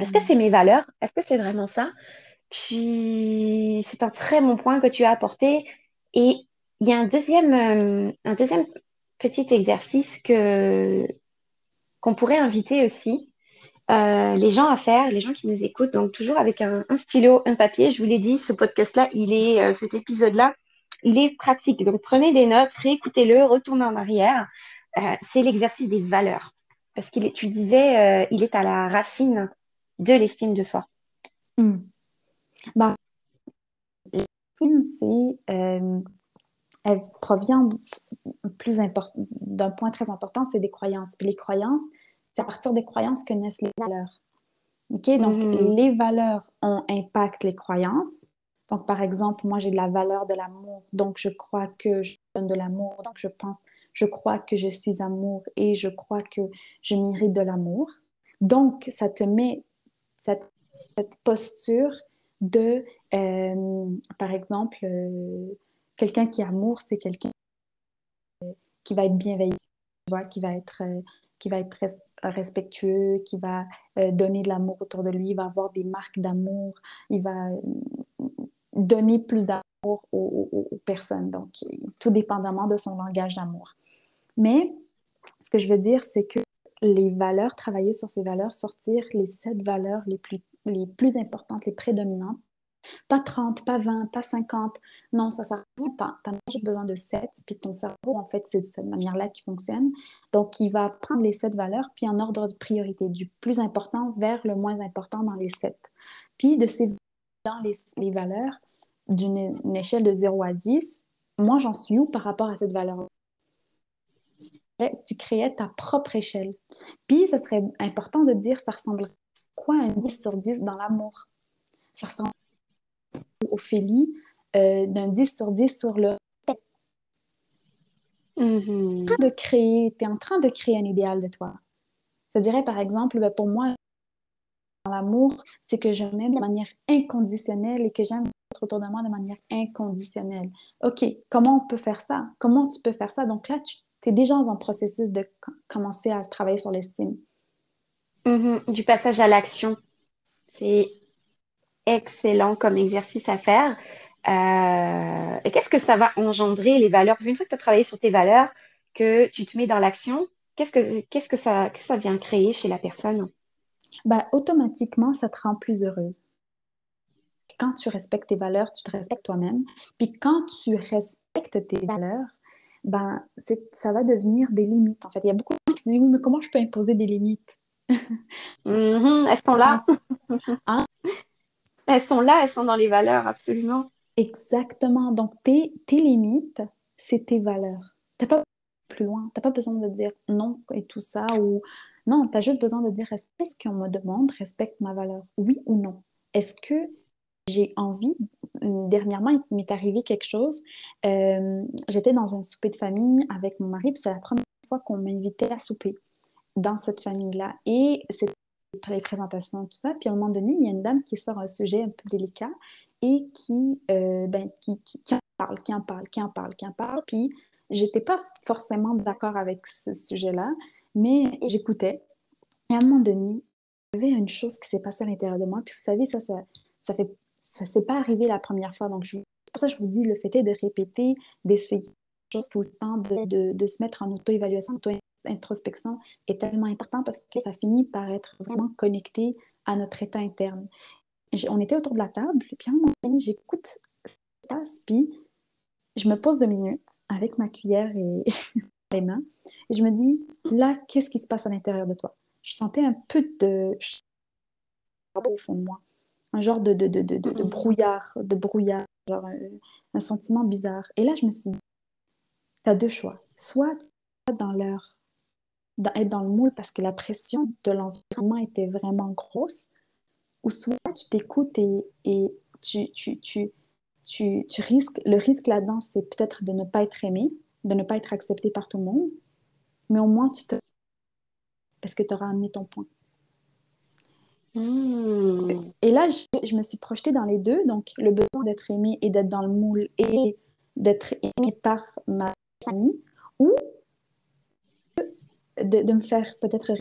[0.00, 0.26] Est-ce que Mm.
[0.26, 0.88] c'est mes valeurs?
[1.00, 1.90] Est-ce que c'est vraiment ça?
[2.50, 5.66] Puis, c'est un très bon point que tu as apporté.
[6.14, 6.48] Et
[6.80, 8.66] il y a un deuxième, euh, un deuxième
[9.18, 11.06] petit exercice que,
[12.00, 13.32] qu'on pourrait inviter aussi
[13.90, 15.92] euh, les gens à faire, les gens qui nous écoutent.
[15.92, 17.90] Donc, toujours avec un, stylo, un papier.
[17.90, 20.54] Je vous l'ai dit, ce podcast-là, il est, euh, cet épisode-là,
[21.02, 21.84] il est pratique.
[21.84, 24.48] Donc, prenez des notes, réécoutez-le, retournez en arrière.
[25.32, 26.54] C'est l'exercice des valeurs.
[26.94, 29.48] Parce est, tu disais, il est à la racine
[30.00, 30.86] de l'estime de soi.
[32.74, 32.96] Ben,
[34.60, 36.00] l'estime, c'est, euh,
[36.84, 37.68] elle provient
[38.58, 38.78] plus
[39.40, 41.16] d'un point très important, c'est des croyances.
[41.16, 41.80] Puis les croyances,
[42.32, 44.20] c'est à partir des croyances que naissent les valeurs.
[44.90, 45.10] OK?
[45.20, 45.76] Donc, Mhm.
[45.76, 48.26] les valeurs ont impact les croyances.
[48.70, 50.82] Donc, par exemple, moi, j'ai de la valeur de l'amour.
[50.92, 53.00] Donc, je crois que je donne de l'amour.
[53.04, 53.58] Donc, je pense,
[53.92, 56.42] je crois que je suis amour et je crois que
[56.82, 57.90] je mérite de l'amour.
[58.40, 59.64] Donc, ça te met
[60.24, 60.50] cette,
[60.96, 61.92] cette posture
[62.40, 62.84] de,
[63.14, 63.86] euh,
[64.18, 65.48] par exemple, euh,
[65.96, 67.30] quelqu'un qui amour, c'est quelqu'un
[68.84, 69.56] qui va être bienveillant,
[70.30, 71.00] qui va être, euh,
[71.38, 73.64] qui va être res- respectueux, qui va
[73.98, 76.74] euh, donner de l'amour autour de lui, il va avoir des marques d'amour,
[77.10, 78.28] il va euh,
[78.74, 81.50] donner plus d'amour aux- aux personnes, donc
[81.98, 83.74] tout dépendamment de son langage d'amour.
[84.36, 84.72] Mais
[85.40, 86.40] ce que je veux dire, c'est que
[86.80, 91.66] les valeurs, travailler sur ces valeurs, sortir les sept valeurs les plus, les plus importantes,
[91.66, 92.38] les prédominantes,
[93.08, 94.76] pas 30, pas 20, pas 50.
[95.12, 96.18] Non, ça ne sert à rien.
[96.24, 97.30] Tu as juste besoin de 7.
[97.46, 99.90] Puis ton cerveau, en fait, c'est de cette manière-là qui fonctionne.
[100.32, 104.14] Donc, il va prendre les 7 valeurs, puis en ordre de priorité, du plus important
[104.16, 105.76] vers le moins important dans les 7.
[106.38, 106.96] Puis de ces
[107.44, 108.54] dans les, les valeurs,
[109.08, 111.02] d'une une échelle de 0 à 10,
[111.38, 113.08] moi, j'en suis où par rapport à cette valeur
[115.06, 116.54] Tu créais ta propre échelle.
[117.06, 119.08] Puis, ça serait important de dire, ça ressemble à
[119.68, 121.24] quoi un 10 sur 10 dans l'amour?
[121.94, 122.30] Ça ressemble
[123.50, 124.14] Ophélie
[124.56, 126.16] euh, d'un 10 sur 10 sur le
[128.38, 129.06] Mhm.
[129.20, 131.54] de créer, tu es en train de créer un idéal de toi.
[132.34, 133.74] Ça dirait par exemple, ben, pour moi,
[134.84, 138.86] dans l'amour, c'est que je m'aime de manière inconditionnelle et que j'aime être autour de
[138.86, 140.50] moi de manière inconditionnelle.
[140.84, 142.30] OK, comment on peut faire ça?
[142.38, 143.26] Comment tu peux faire ça?
[143.26, 143.76] Donc là, tu
[144.08, 147.18] es déjà dans un processus de co- commencer à travailler sur l'estime.
[148.28, 148.62] Mhm.
[148.68, 149.76] Du passage à l'action.
[150.58, 150.90] C'est
[151.86, 153.76] excellent comme exercice à faire.
[154.28, 157.16] Euh, et qu'est-ce que ça va engendrer, les valeurs?
[157.16, 158.50] Qu'une fois que tu as travaillé sur tes valeurs,
[158.94, 160.26] que tu te mets dans l'action,
[160.56, 160.72] qu'est-ce
[161.28, 163.30] que, ça, vient créer chez la personne?
[164.04, 166.20] Ben, automatiquement, ça te rend plus heureuse.
[167.58, 169.64] Quand tu respectes tes valeurs, tu te respectes toi-même.
[169.96, 172.26] Puis quand tu respectes tes valeurs,
[172.84, 173.24] ben,
[173.72, 175.06] ça va devenir des limites.
[175.06, 176.50] En fait, il y a beaucoup de gens qui se disent, oui, mais comment je
[176.50, 177.58] peux imposer des limites?
[178.64, 179.26] Mhm.
[179.28, 179.76] Elles sont là.
[180.66, 180.84] hein?
[181.86, 183.90] Elles sont là, elles sont dans les valeurs, absolument.
[184.16, 185.12] Exactement.
[185.12, 186.62] Donc, tes, tes limites,
[186.96, 187.96] c'est tes valeurs.
[188.18, 188.42] T'as pas
[188.88, 189.30] plus loin.
[189.32, 191.62] T'as pas besoin de dire non et tout ça ou
[192.08, 194.94] non, tu as juste besoin de dire est-ce que ce qu'on me demande respecte ma
[194.94, 195.22] valeur?
[195.36, 196.02] Oui ou non?
[196.32, 196.74] Est-ce que
[197.48, 198.16] j'ai envie?
[198.62, 200.62] Dernièrement, il m'est arrivé quelque chose.
[201.04, 204.78] Euh, j'étais dans un souper de famille avec mon mari, puis c'est la première fois
[204.80, 205.96] qu'on m'invitait à souper
[206.58, 207.54] dans cette famille-là.
[207.66, 208.34] Et c'était
[208.88, 209.94] les présentations, tout ça.
[210.00, 211.88] Puis à un moment donné, il y a une dame qui sort un sujet un
[211.88, 212.50] peu délicat
[213.02, 216.54] et qui, euh, ben, qui, qui, qui en parle, qui en parle, qui en parle,
[216.54, 217.02] qui en parle.
[217.06, 217.32] Puis
[217.70, 220.50] j'étais pas forcément d'accord avec ce sujet-là,
[220.94, 222.02] mais j'écoutais.
[222.70, 223.42] Et à un moment donné,
[223.92, 225.62] il y avait une chose qui s'est passée à l'intérieur de moi.
[225.64, 226.34] Puis vous savez, ça, ça,
[226.80, 228.88] ça fait, ça s'est pas arrivé la première fois.
[228.88, 232.38] Donc c'est pour ça que je vous dis, le fait est de répéter, d'essayer des
[232.38, 234.74] choses tout le temps, de, de, se mettre en auto-évaluation,
[235.24, 240.18] auto-introspection est tellement important parce que ça finit par être vraiment connecté à notre état
[240.18, 240.68] interne.
[241.50, 243.66] On était autour de la table, puis à un moment donné, j'écoute
[244.06, 245.10] ce qui se passe, puis
[245.96, 248.24] je me pose deux minutes avec ma cuillère et
[248.92, 249.22] les mains,
[249.68, 252.16] et je me dis, là, qu'est-ce qui se passe à l'intérieur de toi?
[252.42, 253.76] Je sentais un peu de...
[255.14, 255.80] au fond de moi.
[256.32, 257.48] Un genre de, de, de, de, de- de Mhm.
[257.50, 259.36] brouillard, de brouillard, genre un,
[259.94, 260.86] un sentiment bizarre.
[260.96, 261.58] Et là, je me suis dit,
[262.64, 263.22] tu as deux choix.
[263.36, 263.88] Soit tu
[264.28, 264.96] vas dans leur
[265.78, 269.70] d'être dans le moule parce que la pression de l'environnement était vraiment grosse,
[270.42, 273.52] ou souvent tu t'écoutes et, et tu, tu, tu,
[274.04, 277.32] tu, tu risques, le risque là-dedans, c'est peut-être de ne pas être aimé,
[277.64, 279.10] de ne pas être accepté par tout le monde,
[279.88, 280.56] mais au moins tu te...
[281.80, 282.86] parce que tu auras amené ton point.
[284.54, 285.70] Hmm.
[285.82, 288.98] Et là, je, je, me suis projetée dans les deux, donc le besoin d'être aimé
[289.02, 290.36] et d'être dans le moule et
[290.76, 292.32] d'être aimé par ma
[292.64, 293.00] famille,
[293.38, 293.50] ou
[295.64, 296.72] de, de me faire peut-être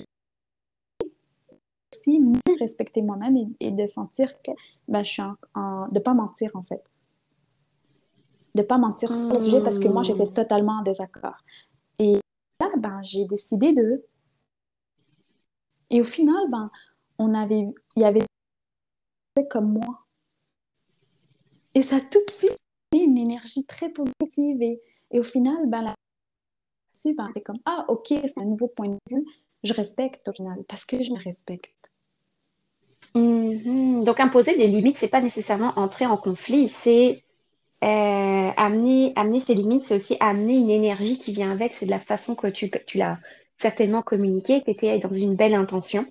[1.94, 4.52] aussi me respecter moi-même et, et, de sentir que
[4.88, 6.84] ben, je suis en, en, de pas mentir en fait.
[8.56, 11.38] De pas mentir sur le sujet parce que moi j'étais totalement en désaccord.
[12.00, 12.20] Et
[12.60, 14.06] là ben j'ai décidé de
[15.90, 16.70] et au final ben
[17.20, 18.26] on avait il y avait
[19.50, 20.06] comme moi.
[21.76, 22.58] Et ça a tout de suite
[22.94, 25.97] une énergie très positive et, et au final ben la
[27.16, 29.26] ben, c'est comme ah ok c'est un nouveau point de vue
[29.64, 31.74] je respecte au final parce que je me respecte.
[33.16, 34.04] Mm-hmm.
[34.04, 37.24] donc imposer des limites c'est pas nécessairement entrer en conflit c'est
[37.84, 41.92] euh, amener amener ses limites c'est aussi amener une énergie qui vient avec c'est de
[41.92, 43.18] la façon que tu, tu l'as
[43.58, 46.06] certainement communiqué que tu étais dans une belle intention.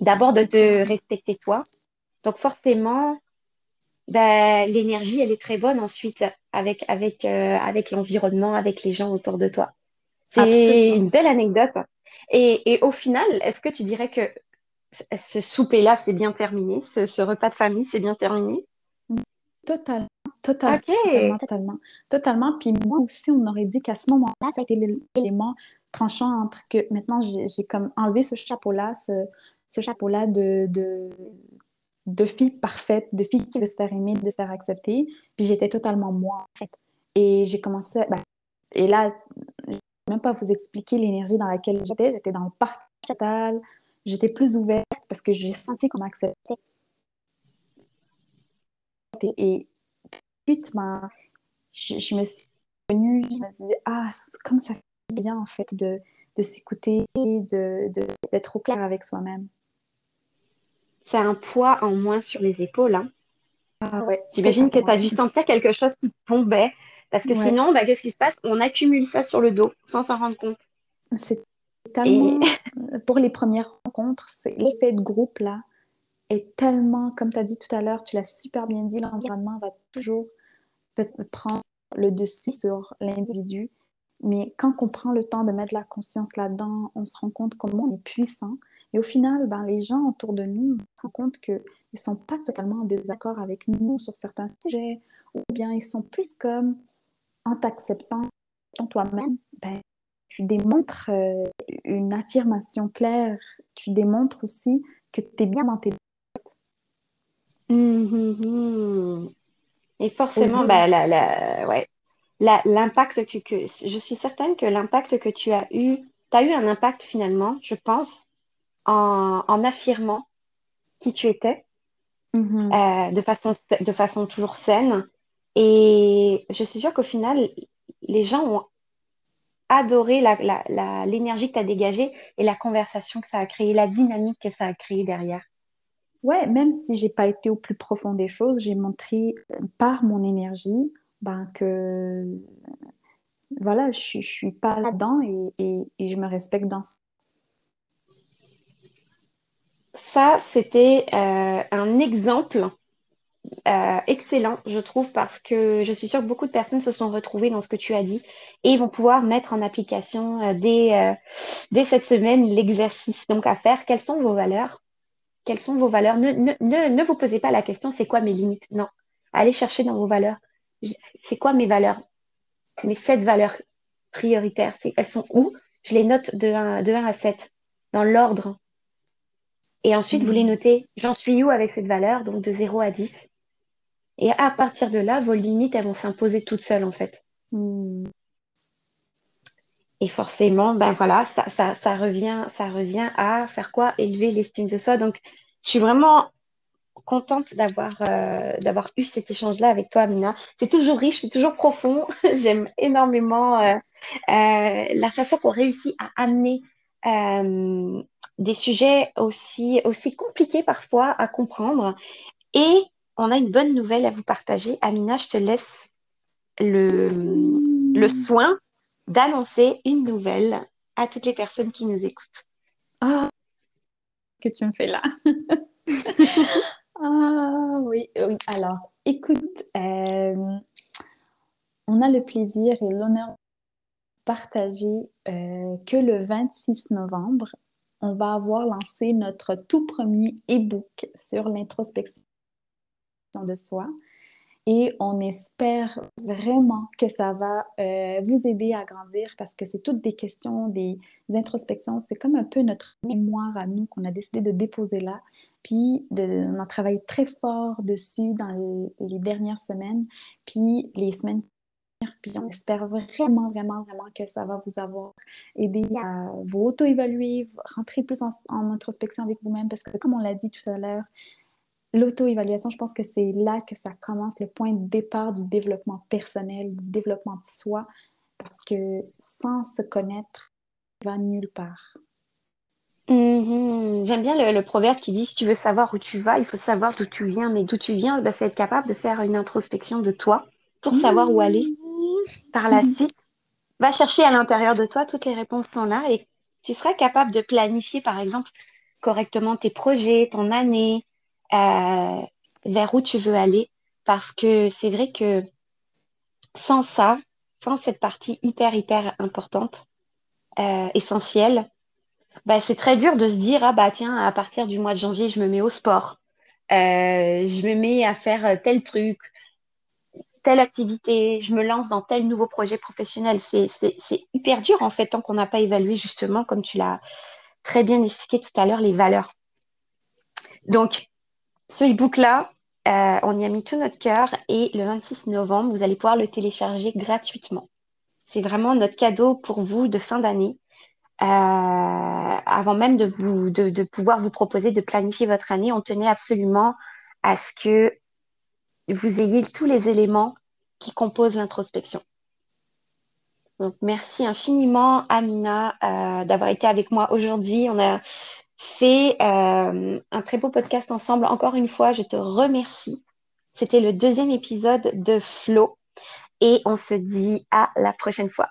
[0.00, 1.64] D'abord de te respecter toi.
[2.24, 3.18] Donc forcément
[4.06, 6.22] ben, l'énergie, elle est très bonne ensuite
[6.58, 9.70] avec, avec, euh, avec l'environnement, avec les gens autour de toi.
[10.34, 11.70] C'est une belle anecdote.
[12.30, 14.28] Et, et au final, est-ce que tu dirais que
[15.18, 16.80] ce souper-là, c'est bien terminé?
[16.80, 18.66] Ce, ce, repas de famille, c'est bien terminé?
[19.64, 20.08] Totalement.
[20.40, 20.94] Totalement, okay.
[21.02, 21.78] totalement, totalement,
[22.08, 22.58] totalement.
[22.58, 24.76] Puis moi aussi, on aurait dit qu'à ce moment-là, ça a été
[25.14, 25.54] l'élément
[25.92, 29.12] tranchant entre que maintenant, j'ai comme enlevé ce chapeau-là, ce,
[29.68, 31.10] ce chapeau-là de, de,
[32.08, 35.06] de fille parfaite, de fille qui veut se faire aimer, de se faire accepter.
[35.36, 36.70] Puis j'étais totalement moi, en fait.
[37.14, 38.22] Et j'ai commencé, ben,
[38.74, 39.14] et là,
[39.66, 39.78] je ne
[40.10, 42.12] même pas vous expliquer l'énergie dans laquelle j'étais.
[42.12, 43.60] J'étais dans le parc total,
[44.06, 46.54] j'étais plus ouverte parce que j'ai senti qu'on m'acceptait.
[49.22, 49.66] Et
[50.10, 51.10] tout de suite, ben,
[51.72, 52.48] je, me suis
[52.90, 54.08] venue, je me suis dit, ah,
[54.44, 54.82] comme ça fait
[55.12, 56.00] bien, en fait, de,
[56.40, 57.90] s'écouter, d'être de,
[58.32, 59.48] de, au clair avec soi-même
[61.10, 62.94] c'est un poids en moins sur les épaules.
[62.94, 63.10] Hein.
[63.80, 66.72] Ah ouais, J'imagine que tu as dû sentir quelque chose qui tombait.
[67.10, 67.46] Parce que ouais.
[67.46, 68.34] sinon, bah, qu'est-ce qui se passe?
[68.44, 70.58] On accumule ça sur le dos sans s'en rendre compte.
[71.12, 71.42] C'est
[71.94, 72.40] tellement.
[72.94, 72.98] Et...
[73.06, 75.62] Pour les premières rencontres, l'effet de groupe là
[76.28, 79.58] est tellement, comme tu as dit tout à l'heure, tu l'as super bien dit, l'environnement
[79.60, 80.26] va toujours
[81.30, 81.62] prendre
[81.96, 83.70] le dessus sur l'individu.
[84.22, 87.54] Mais quand on prend le temps de mettre la conscience là-dedans, on se rend compte
[87.54, 88.58] comment on est puissant
[88.92, 91.62] et au final, ben, les gens autour de nous se rendent compte qu'ils
[91.92, 95.00] ne sont pas totalement en désaccord avec nous sur certains sujets,
[95.34, 96.74] ou bien ils sont plus comme
[97.44, 98.22] en t'acceptant
[98.86, 99.80] toi-même, ben,
[100.28, 101.44] tu démontres euh,
[101.84, 103.38] une affirmation claire,
[103.74, 104.82] tu démontres aussi
[105.12, 106.56] que tu es bien dans tes têtes.
[107.68, 109.28] Mmh, mmh.
[110.00, 110.66] Et forcément, mmh.
[110.66, 111.88] ben, la, la, ouais,
[112.40, 115.98] l'impact que, que je suis certaine que l'impact que tu as eu,
[116.30, 118.22] tu as eu un impact finalement, je pense,
[118.88, 120.26] en, en affirmant
[120.98, 121.64] qui tu étais
[122.34, 123.10] mm-hmm.
[123.10, 125.06] euh, de, façon, de façon toujours saine.
[125.54, 127.50] Et je suis sûre qu'au final,
[128.02, 128.62] les gens ont
[129.68, 133.74] adoré l'énergie la, la, que tu as dégagée et la conversation que ça a créée,
[133.74, 135.44] la dynamique que ça a créée derrière.
[136.22, 139.34] Ouais, même si j'ai pas été au plus profond des choses, j'ai montré
[139.76, 142.24] par mon énergie ben, que
[143.60, 146.94] voilà, je, je suis pas là-dedans et, et, et, je me respecte dans ça,
[150.52, 152.70] c'était euh, un exemple
[153.66, 157.10] euh, excellent, je trouve, parce que je suis sûre que beaucoup de personnes se sont
[157.10, 158.22] retrouvées dans ce que tu as dit
[158.64, 161.16] et vont pouvoir mettre en application euh, dès,
[161.70, 163.16] dès, cette semaine l'exercice.
[163.28, 163.84] Donc à faire.
[163.84, 164.82] Quelles sont vos valeurs?
[165.44, 166.16] Quelles sont vos valeurs?
[166.16, 168.64] Ne, ne, ne, ne vous posez pas la question, c'est quoi mes limites?
[168.70, 168.88] Non,
[169.32, 170.36] allez chercher dans vos valeurs.
[171.24, 172.00] C'est quoi mes valeurs?
[172.84, 173.56] Mes sept valeurs
[174.12, 175.52] prioritaires, elles sont où?
[175.82, 177.36] Je les note de 1, de 1 à 7
[177.92, 178.58] dans l'ordre
[179.84, 180.26] et ensuite, mmh.
[180.26, 180.48] vous les mmh.
[180.48, 183.28] notez, j'en suis où avec cette valeur, donc de 0 à 10.
[184.18, 187.22] Et à partir de là, vos limites, elles vont s'imposer toutes seules, en fait.
[187.52, 188.04] Mmh.
[190.00, 193.94] Et forcément, ben voilà, ça, ça, ça, revient, ça revient à faire quoi?
[193.98, 194.96] Élever l'estime de soi.
[194.96, 195.20] Donc,
[195.64, 196.30] je suis vraiment
[197.04, 200.34] contente d'avoir euh, d'avoir eu cet échange-là avec toi, Amina.
[200.58, 202.06] C'est toujours riche, c'est toujours profond.
[202.34, 203.74] J'aime énormément euh,
[204.28, 206.62] euh, la façon qu'on réussit à amener
[208.38, 211.94] des sujets aussi, aussi compliqués parfois à comprendre.
[212.54, 212.82] Et
[213.16, 214.78] on a une bonne nouvelle à vous partager.
[214.80, 215.88] Amina, je te laisse
[216.60, 217.08] le,
[217.94, 218.58] le soin
[219.06, 220.66] d'annoncer une nouvelle
[220.96, 222.46] à toutes les personnes qui nous écoutent.
[223.00, 223.28] Ah,
[224.40, 225.02] que tu me fais là.
[227.00, 228.36] ah oui, oui.
[228.46, 230.56] Alors, écoute, euh,
[231.86, 233.34] on a le plaisir et l'honneur de
[234.24, 237.48] partager euh, que le 26 novembre,
[238.00, 242.24] on va avoir lancé notre tout premier e-book sur l'introspection
[243.44, 243.88] de soi.
[244.70, 249.82] Et on espère vraiment que ça va euh, vous aider à grandir parce que c'est
[249.82, 250.98] toutes des questions, des,
[251.32, 252.00] introspections.
[252.06, 255.22] C'est comme un peu notre mémoire à nous qu'on a décidé de déposer là.
[255.62, 260.04] Puis on a travaillé très fort dessus dans les, dernières semaines.
[260.44, 261.40] Puis les semaines
[262.22, 265.14] puis on espère vraiment, vraiment, vraiment que ça va vous avoir
[265.56, 270.18] aidé à vous auto-évaluer, rentrer plus en, en introspection avec vous-même, parce que comme on
[270.18, 271.04] l'a dit tout à l'heure,
[271.94, 276.04] l'auto-évaluation, je pense que c'est là que ça commence, le point de départ du développement
[276.08, 277.86] personnel, du développement de soi,
[278.38, 280.52] parce que sans se connaître,
[281.04, 281.96] on va nulle part.
[283.08, 284.04] Mm-hmm.
[284.04, 286.58] J'aime bien le, proverbe qui dit si tu veux savoir où tu vas, il faut
[286.58, 287.50] savoir d'où tu viens.
[287.50, 290.46] Mais d'où tu viens, ben, c'est être capable de faire une introspection de toi
[290.82, 291.66] pour savoir où aller.
[292.52, 293.14] Par la suite,
[293.80, 296.26] va chercher à l'intérieur de toi, toutes les réponses sont là et
[296.62, 298.50] tu seras capable de planifier, par exemple,
[299.00, 301.06] correctement tes projets, ton année,
[301.52, 302.20] euh,
[302.64, 303.70] vers où tu veux aller.
[304.04, 305.42] Parce que c'est vrai que
[306.56, 307.18] sans ça,
[307.62, 309.84] sans cette partie hyper, hyper importante,
[310.58, 311.70] euh, essentielle,
[312.46, 314.98] bah, c'est très dur de se dire, ah bah tiens, à partir du mois de
[314.98, 316.18] janvier, je me mets au sport.
[316.70, 319.18] Euh, je me mets à faire tel truc,
[320.42, 323.40] telle activité, je me lance dans tel nouveau projet professionnel.
[323.50, 327.00] C'est hyper dur en fait tant qu'on n'a pas évalué justement, comme tu l'as
[327.62, 329.34] très bien expliqué tout à l'heure, les valeurs.
[330.66, 331.08] Donc,
[331.68, 332.50] ce e-book-là,
[332.86, 336.16] euh, on y a mis tout notre cœur et le 26 novembre, vous allez pouvoir
[336.16, 337.68] le télécharger gratuitement.
[338.24, 340.58] C'est vraiment notre cadeau pour vous de fin d'année.
[341.20, 346.74] Euh, avant même de, pouvoir vous proposer de planifier votre année, on tenait absolument
[347.22, 347.92] à ce que
[348.94, 350.34] vous ayez tous les éléments
[350.78, 352.02] qui composent l'introspection.
[353.58, 357.68] Donc, merci infiniment, Amina, euh, d'avoir été avec moi aujourd'hui.
[357.68, 358.00] On a
[358.56, 361.26] fait euh, un très beau podcast ensemble.
[361.26, 363.02] Encore une fois, je te remercie.
[363.54, 365.76] C'était le deuxième épisode de Flow
[366.40, 368.48] et on se dit à la prochaine fois.